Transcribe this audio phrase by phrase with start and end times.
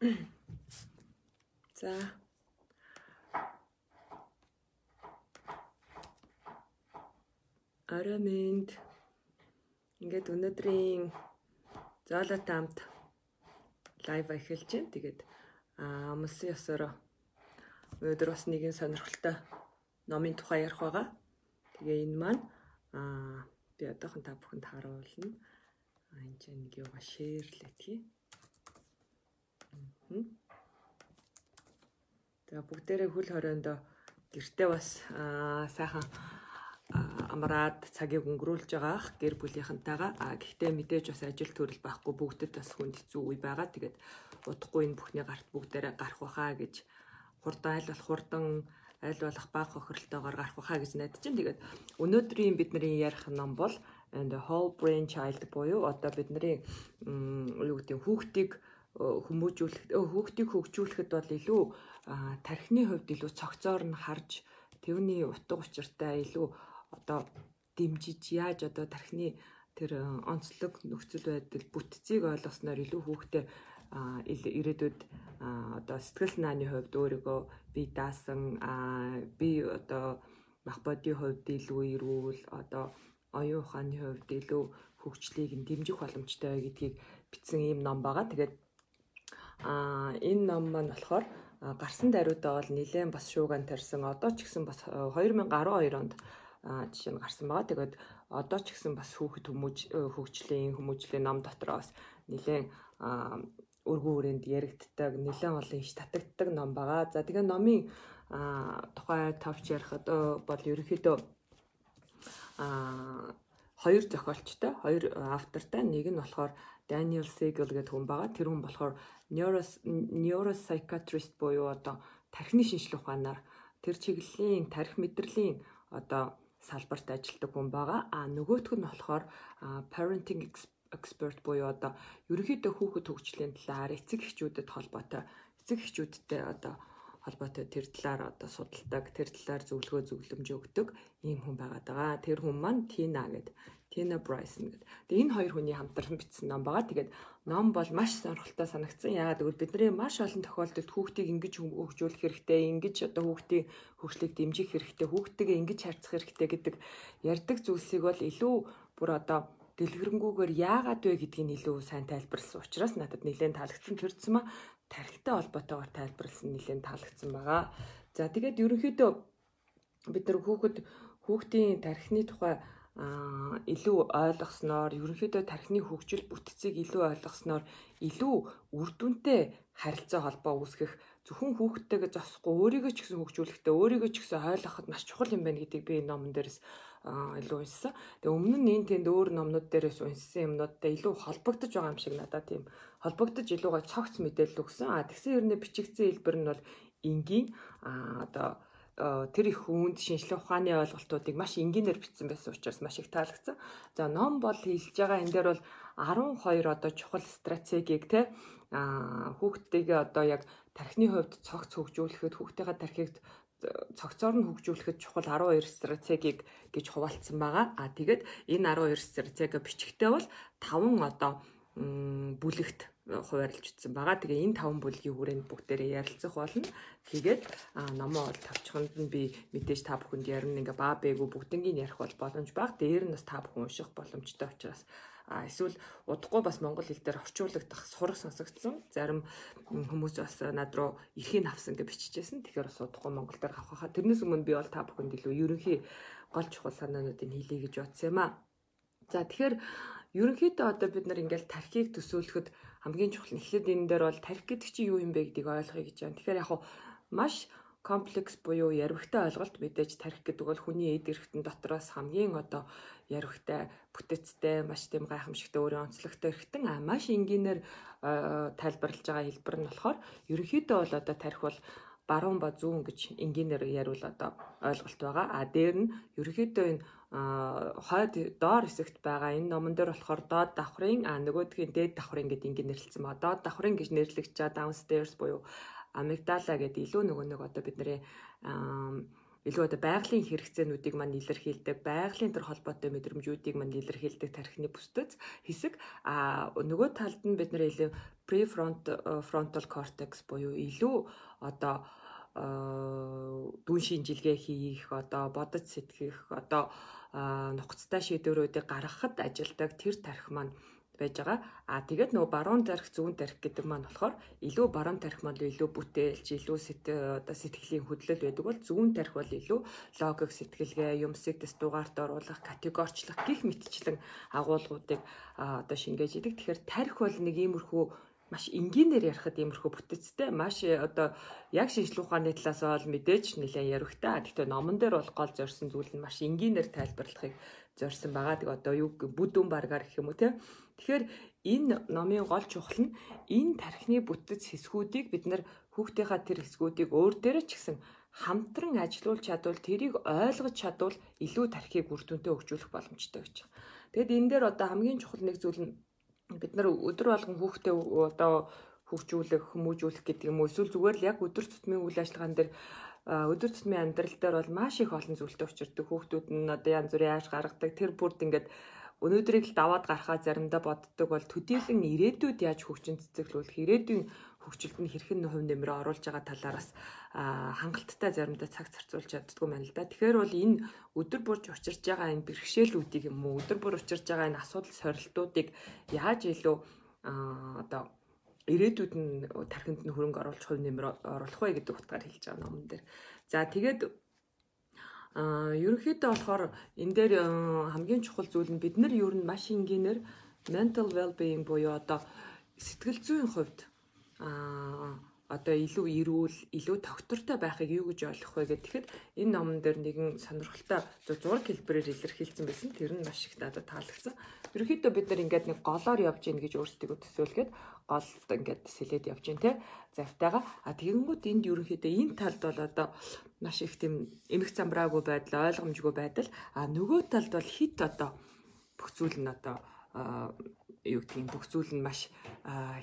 [0.00, 1.92] За.
[7.94, 8.66] Орой минь
[10.02, 11.02] ингээд өнөөдрийн
[12.08, 12.78] зоолотой хамт
[14.06, 14.92] лайв эхэлж байна.
[14.94, 15.20] Тэгээд
[15.78, 16.82] амсын ёсоор
[18.00, 19.36] өнөөдөр бас нэгэн сонирхолтой
[20.10, 21.06] номын тухай ярих байгаа.
[21.78, 22.42] Тэгээ энэ маань
[22.98, 25.30] аа би одоохон та бүхэнд харуулна.
[26.18, 27.98] Энэ чинь нэг юугаа шеэрлэтгэе.
[32.50, 33.76] За бүгдээрээ хөл хориондоо
[34.32, 35.02] гэртээ бас
[35.76, 36.06] сайхан
[37.34, 42.70] амраад цагийг өнгөрүүлж байгаах гэр бүлийнхэнтэйгээ а гэхдээ мэдээж бас ажил төрөл байхгүй бүгдэд бас
[42.76, 43.66] хүнд хэцүү үе байгаа.
[43.74, 43.96] Тэгээд
[44.50, 46.74] удахгүй энэ бүхний гарт бүгдээрээ гарах байхаа гэж
[47.42, 48.44] хурдан аль болох хурдан
[49.02, 51.38] аль болох баг хохиролтойгоор гарах байхаа гэж найдаж чинь.
[51.38, 51.58] Тэгээд
[52.02, 53.74] өнөөдрийн бидний ярих ном бол
[54.14, 56.62] and the whole brain child буюу одоо бидний
[57.04, 58.50] юу гэдэг хүүхдийг
[58.94, 61.62] хүмүүжүүлэх хүүхдийг хөгжүүлэхэд бол илүү
[62.46, 64.30] тархины хувьд илүү цогцоор нь харж
[64.84, 66.46] тэрний утга учиртай илүү
[66.96, 67.20] одоо
[67.76, 69.28] дэмжиж яаж одоо тархины
[69.74, 69.90] тэр
[70.32, 73.44] онцлог нөхцөл байдал бүтцийг ойлгосноор илүү хүүхдээ
[74.60, 74.98] ирээдүйд
[75.78, 77.40] одоо сэтгэл санааны хувьд өөрийгөө
[77.74, 78.40] би даасан
[79.38, 80.22] би одоо
[80.66, 82.84] мах бодийн хувьд илүү эрүүл одоо
[83.38, 84.64] оюун ухааны хувьд илүү
[85.02, 86.94] хөгжлийг нь дэмжих боломжтой гэдгийг
[87.30, 88.30] бичсэн ийм ном байгаа.
[88.30, 88.54] Тэгээд
[89.64, 91.24] А энэ ном маань болохоор
[91.80, 94.04] гарсан даруйдаа бол нэлээд бас шууган тарьсан.
[94.04, 96.12] Одоо ч гэсэн бас 2012 онд
[96.92, 97.68] жишээ нь гарсан байгаа.
[97.68, 97.92] Тэгээд
[98.28, 99.78] одоо ч гэсэн бас хүүхэд хүмүүж
[100.14, 101.90] хөгжлийн хүмүүжлийн ном дотроо бас
[102.28, 102.68] нэлээд
[103.84, 107.08] өргөн хүрээнд яригддаг, нэлээд олон иш татагддаг ном байгаа.
[107.12, 107.88] За тэгээ номын
[108.96, 110.04] тухай товч ярихад
[110.48, 111.16] бол ерөнхийдөө
[112.58, 113.34] а
[113.76, 115.82] хоёр зохиолчтой, хоёр автортай.
[115.82, 116.52] Нэг нь болохоор
[116.88, 118.36] Daniel Siegel гэдэг хүн байгаа.
[118.36, 118.94] Тэр хүн болохоор
[119.30, 121.94] neuropsychiatrist буюу одоо
[122.34, 123.38] тархины шинжилгээ ухаанаар
[123.84, 125.56] тэр чиглэлийн тархи мэдрэлийн
[125.98, 126.24] одоо
[126.68, 128.00] салбарт ажилладаг хүн байгаа.
[128.16, 129.24] А нөгөөх нь болохоор
[129.92, 130.42] parenting
[130.96, 131.92] expert буюу одоо
[132.32, 135.22] ерөнхийдөө хүүхэд хөгжлийн талаар эцэг эхчүүдэд холбоотой
[135.60, 136.74] эцэг эхчүүдтэй одоо
[137.24, 140.88] холбоотой тэр талаар одоо судалдаг, тэр талаар зөвлөгөө зөвлөмж өгдөг
[141.24, 142.20] ийм хүн байгаад байгаа.
[142.20, 143.56] Тэр хүн маань Тина гэдэг
[143.94, 144.82] Tina Bryson гэдэг.
[145.06, 146.90] Тэгээ энэ хоёр хүний хамтран бичсэн ном байгаа.
[146.90, 147.10] Тэгээд
[147.46, 149.14] ном бол маш сонирхолтой санагдсан.
[149.14, 153.70] Яагаад гэвэл бидний маш олон тохиолдолд хүүхдийг ингэж хөгжүүлэх хэрэгтэй, ингэж одоо хүүхдийн
[154.02, 156.74] хөгжлийг дэмжих хэрэгтэй, хүүхдтэйгээ ингэж харьцах хэрэгтэй гэдэг
[157.22, 158.54] ярьдаг зүйлсийг бол илүү
[158.98, 159.40] бүр одоо
[159.78, 163.94] дэлгэрэнгүйгээр яагаад вэ гэдгийг илүү сайн тайлбарласан учраас надад нэлээд таалагдсан.
[163.94, 164.44] Тэрдсэн маа
[164.90, 167.62] тархитай холбоотойгоор тайлбарласан нэлээд таалагдсан байгаа.
[168.14, 169.10] За тэгээд ерөнхийдөө
[170.14, 170.76] бид нар хүүхэд
[171.26, 172.62] хүүхдийн тархины тухай
[172.94, 177.62] илүү ойлгосноор ерөнхийдөө тархины хөгжил бүтцийг илүү ойлгосноор
[178.08, 178.36] илүү
[178.78, 180.94] үр дүнтэй харилцаа холбоо үүсгэх
[181.26, 185.58] зөвхөн хүүхдтэйгээ зогсохгүй өөрийгөө ч гэсэн хөгжүүлэхдээ өөрийгөө ч гэсэн ойлгоход маш чухал юм байна
[185.58, 186.58] гэдгийг би энэ номон дээрээс
[187.42, 187.92] илүү уншсан.
[188.22, 192.14] Тэгээ өмнө нь энэ тэнд өөр номнууд дээрээс уншсан юмнуудтай илүү холбогдож байгаа юм шиг
[192.14, 192.62] надад тийм
[193.02, 194.88] холбогдож илүү гой цогц мэдээлэл өгсөн.
[194.88, 196.62] А тэгсэн хэрнээ бичигдсэн хэлбэр нь бол
[197.02, 197.46] энгийн
[197.82, 198.62] одоо
[198.96, 203.58] тэр их үүнд шинжлэх ухааны ойлголтуудыг маш энгийнээр бичсэн байсан учраас маш их таалагдсан.
[203.98, 205.62] За ном бол хэлж байгаа энэ дээр бол
[205.98, 208.30] 12 одоо чухал стратегийг те
[208.70, 210.42] хүүхдтэйгээ одоо яг
[210.78, 213.14] тархины хувьд цогц хөгжүүлэхэд хүүхдтэйгээ тархийг
[213.98, 217.74] цогцоор нь хөгжүүлэхэд чухал 12 стратегийг гэж хуваалцсан байгаа.
[217.80, 220.26] А тэгээд энэ 12 стратеги бичгтээ бол
[220.62, 221.42] 5 одоо
[222.38, 224.16] бүлэгт хуваарлж утсан байгаа.
[224.16, 226.64] Тэгээ энэ таван бүлгийн хүрээнд бүгдээрээ ярилцах болно.
[227.12, 227.42] Тэгээд
[228.00, 229.22] номоо бол тавчханд нь би
[229.52, 232.80] мэдээж та бүхэнд ярина ингээ баа бээгүү бүгднийг ярих бол боломж баг.
[232.80, 234.88] Дээр нь бас та бүхэн унших боломжтой учраас
[235.26, 235.72] а эсвэл
[236.04, 238.84] удахгүй бас монгол хэл дээр орчуулагдах сурах сонсогдсон.
[238.92, 239.24] Зарим
[239.68, 242.44] хүмүүс бас над руу эрхийг авсан гэж биччихсэн.
[242.44, 243.88] Тэгэхээр бас удахгүй монгол дээр авах хаа.
[243.88, 245.80] Тэрнээс өмнө би бол та бүхэнд илүү ерөнхий
[246.28, 248.36] гол чухал санаануудыг хэлье гэж бодсон юм а.
[249.08, 249.54] За тэгэхээр
[250.12, 252.52] ерөнхийдөө одоо бид нар ингээл тархийг төсөөлөхөд
[252.84, 255.96] хамгийн чухал эхлээд энэ дээр бол тарих гэдэг чинь юу юм бэ гэдгийг ойлгоё гэж
[256.04, 256.16] байна.
[256.20, 256.60] Тэгэхээр яг хуу
[257.08, 257.48] маш
[257.80, 262.64] комплекс буюу ярвхтай ойлголт мэдээж тарих гэдэг бол хүний эд эрхтэн дотроос хамгийн одоо
[263.08, 267.60] ярвхтай бүтэцтэй маш тийм гайхамшигтай өөрийн онцлогтой эрхтэн а маш энгийнээр
[268.60, 269.96] тайлбарлаж байгаа хэлбэр нь болохоор
[270.32, 271.58] ерөнхийдөө бол одоо тарих бол
[272.08, 274.30] баруун ба зүүн гэж энгийнээр яривал одоо
[274.60, 275.26] ойлголт байгаа.
[275.32, 281.06] А дээр нь ерөнхийдөө энэ хойд доор хэсэгт байгаа энэ номон дээр болохоор доод давхрын
[281.06, 285.40] а нөгөөдгийн дээд давхрын гэдэг ингээд нэрлэлсэн ба доод давхрын гэж нэрлэгч downstairs буюу
[285.94, 288.00] амигдала гэдэг илүү нөгөө нэг одоо бидний
[289.44, 295.76] илүү одоо байгалийн хэрэгцээнүүдийг мань илэрхийлдэг, байгалийн төр холбоотой мэдрэмжүүдийг мань илэрхийлдэг тархины бүсдэц хэсэг.
[296.08, 297.90] А нөгөө талд нь бид нэр илүү
[298.24, 300.96] prefrontal cortex буюу илүү
[301.44, 301.84] одоо
[302.34, 306.72] дүн шинжилгээ хийх, одоо бодож сэтгэх, одоо
[307.14, 310.52] нухацтай шийдвэрүүдийг гаргахад ажилдаг тэр тарих маань
[310.98, 311.38] байж байгаа.
[311.66, 314.14] А тэгээд нөгөө баруун тарих, зүүн тарих гэдэг маань болохоор
[314.46, 316.58] илүү баруун тарих маань илүү бүтээлч, илүү
[317.18, 319.60] одоо сэтгэлийн хөдлөл байдаг бол зүүн тарих бол илүү
[319.98, 323.98] логик сэтгэлгээ, юмсыг дэс дугаарт оруулах, категорчлох гих мэтчлэн
[324.38, 325.00] агуулгуудыг
[325.34, 326.34] одоо шингээж идэг.
[326.38, 327.84] Тэгэхээр тарих бол нэг иймэрхүү
[328.32, 331.12] маш энгийнээр ярихад иймэрхүү бүтэцтэй маш э, одоо
[331.52, 334.24] яг шинжлэх ухааны талаас бол мэдээж нэлээд ярихтаа.
[334.24, 337.34] Гэхдээ номон дээр бол гол зорьсон зүйл нь маш энгийнээр тайлбарлахыг
[337.76, 338.40] зорьсон байгаа.
[338.40, 340.38] Тэг одоо юу бүдүүн баргаар гэх юм уу те.
[340.80, 341.04] Тэгэхээр
[341.52, 342.94] энэ номын гол чухал нь
[343.28, 345.42] энэ тархины бүтэц хэсгүүдийг бид нар
[345.76, 347.76] хүүхдийнхаа тэр хэсгүүдийг өөр дээрээ ч гэсэн
[348.22, 353.52] хамтран ажилуулж чадвал тэрийг ойлгож чадвал илүү тархийг үр дүнтэй хөгжүүлэх боломжтой гэж байна.
[353.94, 355.74] Тэгэд энэ дээр одоо хамгийн чухал нэг зүйл нь
[356.30, 357.74] бид нар өдөр болгон хүүхдээ
[358.08, 358.48] одоо
[358.88, 362.50] хөгжүүлэх, хүмүүжүүлэх гэдэг юм уу эсвэл зүгээр л яг өдөр тутмын үйл ажиллагаан дээр
[363.04, 365.84] өдөр тутмын амьдрал дээр бол маш их олон зүйлтэй учирдаг.
[365.88, 367.70] Хүүхдүүд нь одоо янз бүрийн ааш гаргадаг.
[367.76, 368.46] Тэр бүрд ингээд
[369.04, 374.02] өнөөдрийг л даваад гарахаа заримдаа боддог бол төдийлөн ирээдүйд яаж хөгжин цэцэглүүлэх ирээдүйн
[374.44, 376.68] хөгжилд нь хэрхэн хувь нэмрээ оруулж байгаа талаараас
[377.60, 379.88] хангалттай заримдаа цаг зарцуулж чаддгүй байна л да.
[379.88, 380.56] Тэгэхээр бол энэ
[381.00, 385.48] өдөр бүрж учирж байгаа энэ бэрхшээлүүдийг юм уу өдөр бүр учирж байгаа энэ асуудал сорилтуудыг
[385.90, 386.56] яаж илүү
[387.64, 387.82] одоо
[388.54, 389.12] ирээдүйд нь
[389.52, 392.84] тархинд нь хөрөнгө оруулах хувь нэмэр оруулах вэ гэдэг утгаар хэлж байгаа номон дээр.
[393.32, 393.80] За тэгээд
[395.14, 396.42] Аа ерөнхийдөө болохоор
[396.82, 397.12] энэ дээр
[397.72, 399.98] хамгийн чухал зүйл нь бид нар ер нь маш энгийнээр
[400.54, 402.00] mental well-being буюу одоо
[402.64, 403.58] сэтгэл зүйн хувьд
[404.18, 404.98] аа
[405.32, 410.10] одоо илүү эрүүл, илүү тогтвортой байхыг юу гэж ойлгох вэ гэхэд энэ номон дээр нэгэн
[410.20, 410.84] сонирхолтой
[411.16, 412.70] зураг хэлбэрээр илэрхийлсэн байсан.
[412.76, 414.14] Тэр нь маш их надад таалагдсан.
[414.52, 417.50] Ерөнхийдөө бид нар ингээд нэг голоор явж гин гэж өөрсдөө төсөөлгээд
[417.88, 419.50] голд ингээд сэлээд явж гин те
[419.96, 420.44] завтайгаа.
[420.68, 422.86] А тэгэнгүүт энд ерөнхийдөө энэ талд бол одоо
[423.40, 426.28] маш их тийм эмх замбраагүй байдал, ойлгомжгүй байдал.
[426.52, 428.12] А нөгөө талд бол хит одоо
[428.76, 429.56] бүх зүйл нь одоо
[429.94, 432.10] юу гэдгийг бүх зүйл нь маш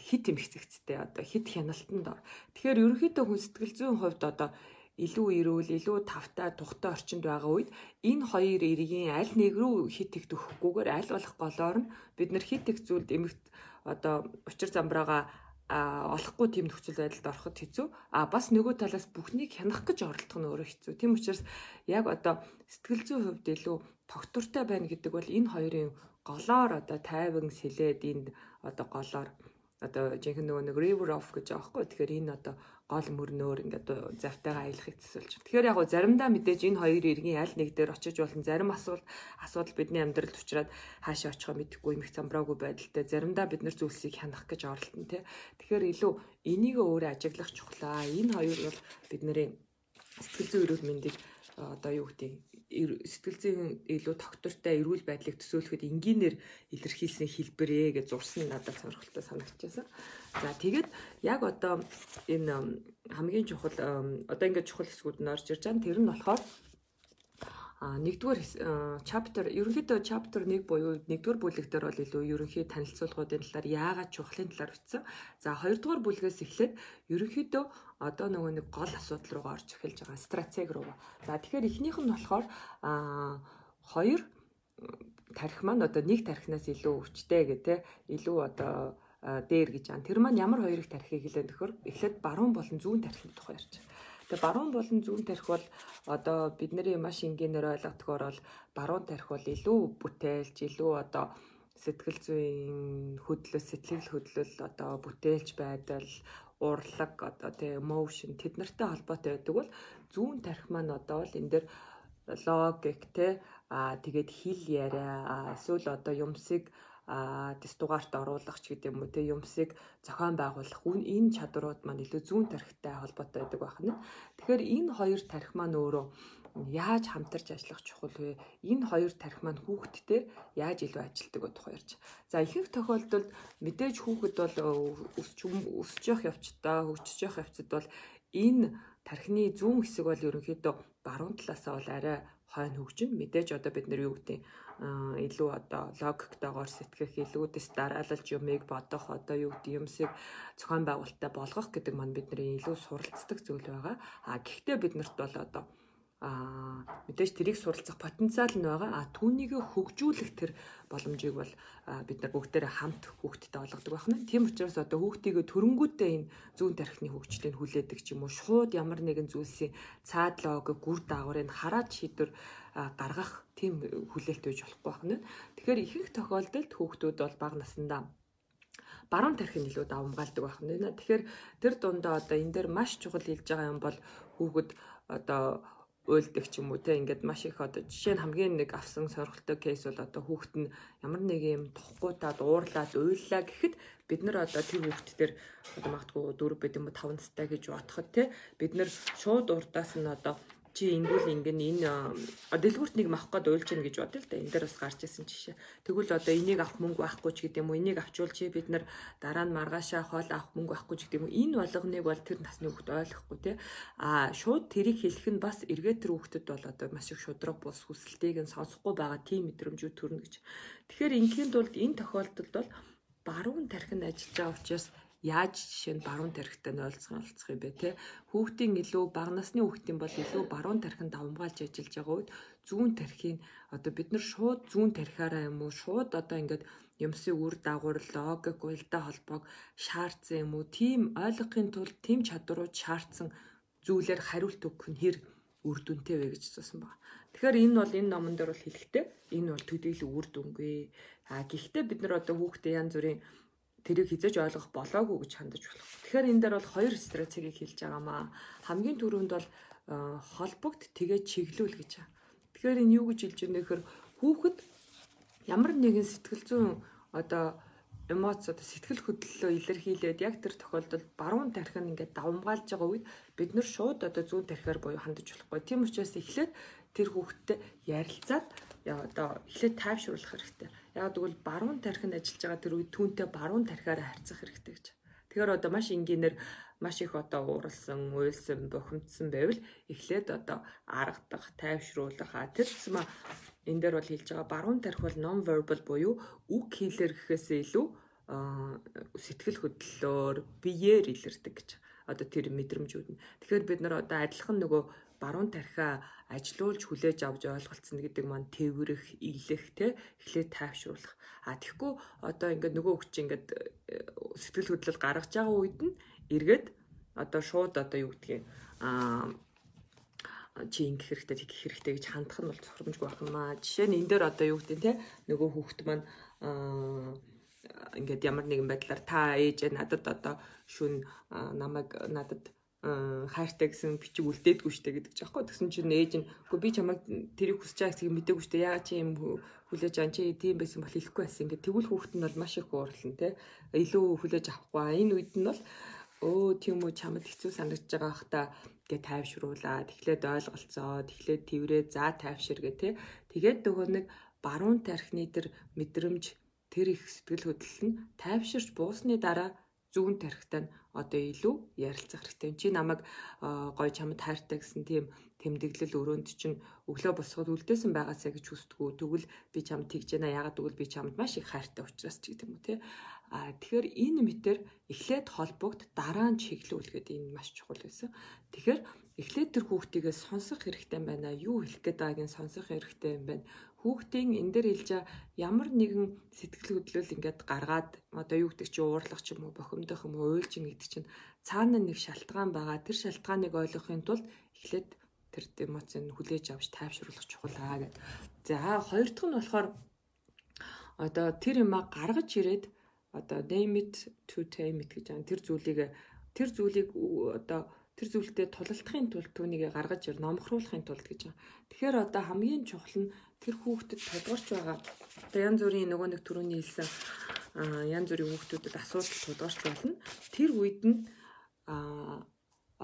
[0.08, 2.20] хит эмхцэгцтэй одоо хит хяналтанд ор.
[2.56, 4.50] Тэгэхээр ерөнхийдөө хүн сэтгэл зүйн хувьд одоо
[4.98, 7.70] илүү эрүүл, илүү тавтай, тухтай орчинд байгаа үед
[8.04, 12.46] энэ хоёр эргийн аль нэг рүү хит их төхөхгүйгээр аль болох голоор нь бид нар
[12.46, 13.42] хит их зүйлд эмхт
[13.88, 15.32] одоо учир замбраага
[15.72, 17.88] олохгүй тийм нөхцөл байдалд ороход хэцүү.
[18.12, 20.94] А бас нөгөө талаас бүхнийг хянах гэж оролдох нь өөрөө хэцүү.
[21.00, 21.42] Тийм учраас
[21.88, 23.78] яг одоо сэтгэл зүйн хувьд илүү
[24.12, 25.90] тогтвортой байна гэдэг бол энэ хоёрын
[26.30, 28.28] голоор одоо тайван сэлээд энд
[28.62, 29.30] одоо голоор
[29.82, 31.84] одоо жинхэнэ нөгөө нэг river off гэж байгаа хгүй.
[31.90, 32.54] Тэгэхээр энэ одоо
[32.86, 33.88] гол мөрнөөр ингээд
[34.22, 35.46] завтайгаа аялахыг төсөөлж байна.
[35.48, 38.46] Тэгэхээр яг гоо заримдаа мэдээж энэ хоёр иргэн аль нэг дээр очиж болно.
[38.46, 39.08] Зарим асуудал
[39.42, 40.70] асуудал бидний амьдралд учраад
[41.02, 43.04] хаашаа очихоо мэдэхгүй юм их замбраагүй байдалтай.
[43.10, 45.22] Заримдаа бид нар зүйлсийг хянах гэж оролдоно тий.
[45.58, 46.12] Тэгэхээр илүү
[46.46, 48.06] энийг өөрөө ажиглах чухлаа.
[48.06, 48.80] Энэ хоёр бол
[49.10, 49.48] бидний
[50.22, 51.16] сэтгэл зүйн эрүүл мэндийг
[51.58, 52.32] одоо юу гэдэг
[52.72, 56.36] сэтгэл зүйн илүү тогтвортой эрүүл байдлыг төсөөлөхөд энгийнээр
[56.72, 59.86] илэрхийлсэн хэлбэрээ гэж зурсан надад сонирхолтой санагдчихсан.
[60.40, 60.88] За тэгээд
[61.28, 61.84] яг одоо
[62.32, 62.80] энэ
[63.12, 63.76] хамгийн чухал
[64.32, 65.84] одоо ингээд чухал хэсгүүд нь орж ирж байгаа.
[65.84, 66.42] Тэр нь болохоор
[67.82, 74.14] нэгдүгээр chapter ерөнхийдөө chapter 1 буюу нэгдүгээр бүлэг дээр бол илүү ерөнхий танилцуулгуудын талаар яагаад
[74.14, 75.02] чухлын талаар бичсэн.
[75.42, 76.78] За хоёрдугаар бүлгээс эхлээд
[77.10, 77.64] ерөнхийдөө
[78.06, 80.94] одоо нөгөө нэг гол асуудал руугаа орж эхэлж байгаа стратеги руу.
[81.26, 82.46] За тэгэхээр эхнийх нь болохоор
[83.82, 84.22] хоёр
[85.34, 87.76] тарих маань одоо нэг тарихнаас илүү өвчтэй гэх те
[88.14, 90.06] илүү одоо дээр гэж байна.
[90.06, 93.82] Тэр маань ямар хоёр их тарихыг хэлээд нөхөр эхлээд баруун болон зүүн тарихын тухай ярьж
[93.82, 93.90] байна.
[94.32, 95.66] Тэгээ баруун болон зүүн тарих бол
[96.16, 98.40] одоо бидний маш энгийнээр ойлгодгоор бол
[98.78, 101.26] баруун тарих бол илүү бүтээлч, илүү одоо
[101.84, 106.08] сэтгэл зүйн хөдлөл, сэтгэл хөдлөл одоо бүтээлч байдал,
[106.62, 109.70] урлаг одоо тий emotion тэд нартай холбоотой байдаг бол
[110.14, 111.66] зүүн тарих маань одоо бол энэ дээр
[112.46, 113.32] логик тий
[113.78, 116.64] аа тэгээд хэл яриа эсвэл одоо юмсыг
[117.08, 119.74] а дэс дугаарт оруулах ч гэдэг юм уу те юмсыг
[120.06, 123.96] зохион байгуулах энэ чадрууд маань илүү зүүн тархитай холбоотой байдаг байна.
[124.38, 126.06] Тэгэхээр энэ хоёр тархи маань өөрөө
[126.70, 128.38] яаж хамтарч ажиллах чухал вэ?
[128.62, 130.22] Энэ хоёр тархи маань хүүхэдтэй
[130.56, 131.90] яаж илүү ажилтдаг тухай ярьж.
[132.32, 133.30] За ихэнх тохиолдолд
[133.64, 137.88] мэдээж хүүхэд бол өсч өсөж явах явцдаа хөгжиж явах явцад бол
[138.36, 138.66] энэ
[139.08, 140.74] тархины зүүн хэсэг бол ерөнхийдөө
[141.06, 142.18] баруун талаасаа бол арай
[142.52, 143.16] хойно хөгжин.
[143.16, 144.44] Мэдээж одоо бид нэр юу гэдэг
[144.82, 150.10] илүү одоо логиктойгоор сэтгэх, илүүдэс дараалалж юмыг бодох, одоо юу гэдэг юмсыг
[150.58, 153.96] зохион байгуулалттай болгох гэдэг маань бидний илүү суралцдаг зүйл байгаа.
[154.26, 155.64] А гэхдээ бид нарт бол одоо
[156.22, 158.94] а мэдээж тэрийг суралцах потенциал нь байгаа.
[158.94, 160.54] А түүнийг хөгжүүлэх тэр
[160.86, 161.52] боломжийг бол
[162.06, 164.30] бид нар бүгдээрээ хамт хүүхдэд олгодог байна.
[164.30, 166.30] Тийм учраас одоо хүүхдийг төрөнгүүтээ энэ
[166.62, 169.74] зүүн тархины хөгжлийг хүлээдэг ч юм уу шууд ямар нэгэн зүйлсийн
[170.06, 172.30] цаадлог гүр дагаврыг хараад шийдвэр
[173.02, 173.82] гаргах тийм
[174.14, 175.18] хүлээлт байж болохгүй байна.
[175.58, 178.02] Тэгэхээр ихэнх тохиолдолд хүүхдүүд бол бага насндаа
[179.12, 180.96] баруун тархин илүү давмгаалдаг байна.
[180.96, 181.24] Тэгэхээр
[181.62, 183.98] тэр дундаа одоо энэ дээр маш чухал хэлж байгаа юм бол
[184.38, 184.70] хүүхэд
[185.18, 185.44] одоо
[186.10, 189.58] уйлдаг ч юм уу те ингээд маш их одоо жишээ нь хамгийн нэг авсан сорилттой
[189.62, 190.72] кейс бол одоо хүүхэд нь
[191.06, 193.74] ямар нэг юм тухгүй таад уурлаад уйллаа гэхэд
[194.10, 195.34] бид нар одоо тэр хүүхэд дээр
[195.78, 198.24] одоо магадгүй 4 бэд юм уу 5 настай гэж бодоход те
[198.58, 198.90] бид нар
[199.22, 200.36] шууд урдаас нь одоо
[200.72, 201.92] чи ингүүл ингэн энэ
[202.56, 204.40] дэлгүүрт нэг мах гээд уйлж гин гэж бодъё л да.
[204.40, 205.56] Энэ дээр бас гарч исэн жишээ.
[205.84, 208.84] Тэгвэл одоо энийг авах мөнгө байхгүй ч гэдэг юм уу, энийг авчвал чи бид нар
[209.20, 211.36] дараа нь маргаашаа хоол авах мөнгө байхгүй ч гэдэг юм уу.
[211.36, 213.56] Энэ болгоныг бол тэр насны хүүхд ойлгохгүй тий.
[214.00, 217.84] А шууд тэрийг хэлэх нь бас эргээд тэр хүүхдэд бол одоо маш их шудраг бус
[217.84, 220.34] хүсэлтийг нь сонсохгүй байгаа тийм мэдрэмжүүд төрнө гэж.
[220.88, 222.70] Тэгэхээр ингийн тулд энэ тохиолдолд бол
[223.28, 224.86] баруун тархин ажиллаж байгаа учраас
[225.22, 227.90] яаж жишээ нь баруун тархитай нойлцох олцох юм бэ те
[228.32, 232.30] хүүхдийн илүү бага насны хүүхдийн бол илүү баруун тархинд давмгаалж ажиллаж байгаа үед
[232.68, 233.38] зүүн тархийг
[233.76, 236.64] одоо бид нар шууд зүүн тархиараа юм уу шууд одоо ингээд
[237.06, 239.44] юмсын үр дагавар логик уялдаа холбоог
[239.86, 243.28] шаардсан юм уу тийм ойлгохын тулд тийм чадварууд шаардсан
[243.86, 245.18] зүйлээр хариулт өгөх нь хэр
[245.70, 247.02] үр дүнтэй вэ гэж асуусан байна.
[247.34, 249.06] Тэгэхээр энэ бол энэ номон дээр бол хэлэхдээ
[249.38, 250.78] энэ бол төдийлө үр дүнгүй.
[251.32, 253.20] А гэхдээ бид нар одоо хүүхдээ янз бүрийн
[253.86, 255.90] тэрийг хизэж ойлгох болоогүй гэж хандаж болох.
[256.06, 258.30] Тэгэхээр энэ дээр бол хоёр стратегийг хэлж байгаамаа.
[258.68, 259.96] Хамгийн түрүүнд бол э,
[260.38, 262.10] холбогд тэгээ чиглүүл гэж байгаа.
[262.54, 263.84] Тэгэхээр энэ юу гэж хэлж байна гэхээр
[264.22, 264.58] хүүхэд
[265.50, 266.70] ямар нэгэн сэтгэл зүйн
[267.12, 267.58] одоо
[268.12, 273.06] эмоц одоо сэтгэл хөдлөлөө илэрхийлээд яг тэр тохиолдолд баруун тархин ингээд давмгаалж байгаа үед
[273.38, 275.60] бид нар шууд одоо зүүн тархиар буюу хандаж болохгүй.
[275.64, 276.52] Тийм учраас эхлээд
[276.94, 277.58] тэр хүүхэдтэй
[277.88, 278.46] ярилцаад
[278.86, 280.70] одоо эхлээд тайвшруулах хэрэгтэй.
[280.98, 284.86] Яг тэгвэл баруун тархинд ажиллаж байгаа тэр үед түүнтэй баруун тархиараа харьцах хэрэгтэй гэж.
[285.30, 286.36] Тэгэхээр одоо маш энгийнээр
[286.82, 293.06] маш их одоо ууралсан, уйлсан, бухимдсан байвал эхлээд одоо аргадах, тайвшруулах тэр зэсмэ
[293.70, 296.14] энэ дээр бол хэлж байгаа баруун тархи бол non verbal буюу
[296.50, 297.86] үг хэлээр гэхээсээ илүү
[299.22, 301.70] сэтгэл хөдлөлөөр биеэр илэрдэг гэж.
[302.10, 303.22] Одоо тэр мэдрэмжүүд нь.
[303.46, 304.84] Тэгэхээр бид нар одоо адилхан нөгөө
[305.22, 306.02] баруун тархиа
[306.36, 309.88] ажилуулж хүлээж авч ойлголцсон гэдэг маань тэрвэрэх, илэх те
[310.24, 311.14] эхлээд тайвшруулах.
[311.44, 311.92] А тэгэхгүй
[312.24, 314.06] одоо ингээд нөгөө хүч ингээд э,
[314.40, 315.96] сэтгэл хөдлөл гаргаж байгаа үед нь
[316.36, 316.66] эргээд
[317.20, 318.44] одоо шууд одоо юу гэдгийг
[318.80, 319.28] а
[320.72, 323.56] чи ингэх хэрэгтэй тэгэх хэрэгтэй гэж хандах нь бол цохромжгүй байх юм аа.
[323.64, 324.92] Жишээ нь энэ дээр одоо юу гэдэг те
[325.32, 326.06] нөгөө хүүхэд маань
[328.00, 330.36] ингээд ямар нэгэн байдлаар та ээж надад одоо
[330.68, 330.94] шүн
[331.32, 332.44] намайг надад
[332.82, 335.46] хайртай гэсэн бичиг үлдээдгүй штэ гэдэг ч аахгүй.
[335.46, 337.06] Тэгсэн чинь ээж нь үгүй би чамайг
[337.38, 338.66] тэрийг хүсэж байгаа гэсэн мэдээгүй штэ.
[338.66, 339.12] Яагаад чи юм
[339.70, 342.74] хүлээж ан чи тийм байсан бол хэлэхгүй байсан ингээд тэгвэл хүүхэд нь бол маш их
[342.74, 343.38] уурлан те.
[343.70, 344.98] Илүү хүлээж авахгүй.
[344.98, 345.62] Энэ үед нь бол
[346.26, 348.42] өө тийм үү чамд хэцүү санагдаж байгаа хта
[348.90, 351.06] гэ тайвшруулаад эхлээд ойлголцоо.
[351.06, 352.90] Тэгэхээр тэрврээ за тайвшир гэ те.
[353.30, 354.06] Тэгээд нөгөө нэг
[354.42, 356.24] баруун тархины тэр мэдрэмж
[356.74, 359.54] тэр их сэтгэл хөдлөл нь тайвширч буусны дараа
[359.94, 362.52] зүүн тархитай нь одоо илүү ярилцах хэрэгтэй.
[362.60, 363.04] Чи намайг
[363.42, 365.06] гой чамд хайртай гэсэн тийм
[365.40, 368.90] тэмдэглэл өрөөнд чинь өглөө босгоод үлдээсэн байгаасаа гэж хүсдэггүй.
[369.00, 372.46] Тэгвэл би чамд тэгж яана ягаад гэвэл би чамд маш их хайртай учраас ч гэдэг
[372.46, 372.74] юм уу те.
[373.32, 374.58] А тэгэхээр энэ мэтэр
[374.92, 378.12] эхлээд холбогд дараа нь чиглүүл гэдэг энэ маш чухал байсан.
[378.52, 378.80] Тэгэхээр
[379.20, 381.32] эхлээд тэр хүүхдийгээ сонсох хэрэгтэй юм байна.
[381.32, 383.46] Юу хэлэх гээд байгааг нь сонсох хэрэгтэй юм байна
[383.82, 384.90] хүүхдийн энэ дээр хэлж
[385.42, 386.06] ямар нэгэн
[386.38, 390.38] сэтгэл хөдлөл ингээд гаргаад одоо юу гэдэг чи уурлах ч юм уу бохимдох юм уу
[390.38, 391.10] уйлж ин гэдэг чинь
[391.42, 392.78] цаана нэг шалтгаан байгаа.
[392.86, 394.90] Тэр шалтгааныг ойлгохын тулд эхлээд
[395.34, 397.96] тэр эмоцийг хүлээж авч тайвшруулах чухал аа гэд.
[398.46, 399.68] За хоёр дахь нь болохоор
[401.06, 402.64] одоо тэр юма гаргаж ирээд
[403.18, 403.94] одоо name it
[404.30, 405.26] to tame it гэж байгаа.
[405.26, 405.80] Тэр зүйлийг
[406.38, 406.90] тэр зүйлийг
[407.38, 407.62] одоо
[407.98, 411.40] тэр зүйлдээ тулалдахын тулд түүнийг гаргаж ир номхруулахын тулд гэж байгаа.
[411.70, 414.78] Тэгэхээр одоо хамгийн чухал нь тэр хүүхдэд тулгарч байгаа.
[415.28, 416.90] Одоо янз бүрийн нөгөө нэг төрөний хэлсэн
[417.98, 419.94] янз бүрийн хүүхдүүдэд асуудал тулгарч болно.
[420.34, 420.98] Тэр үед нь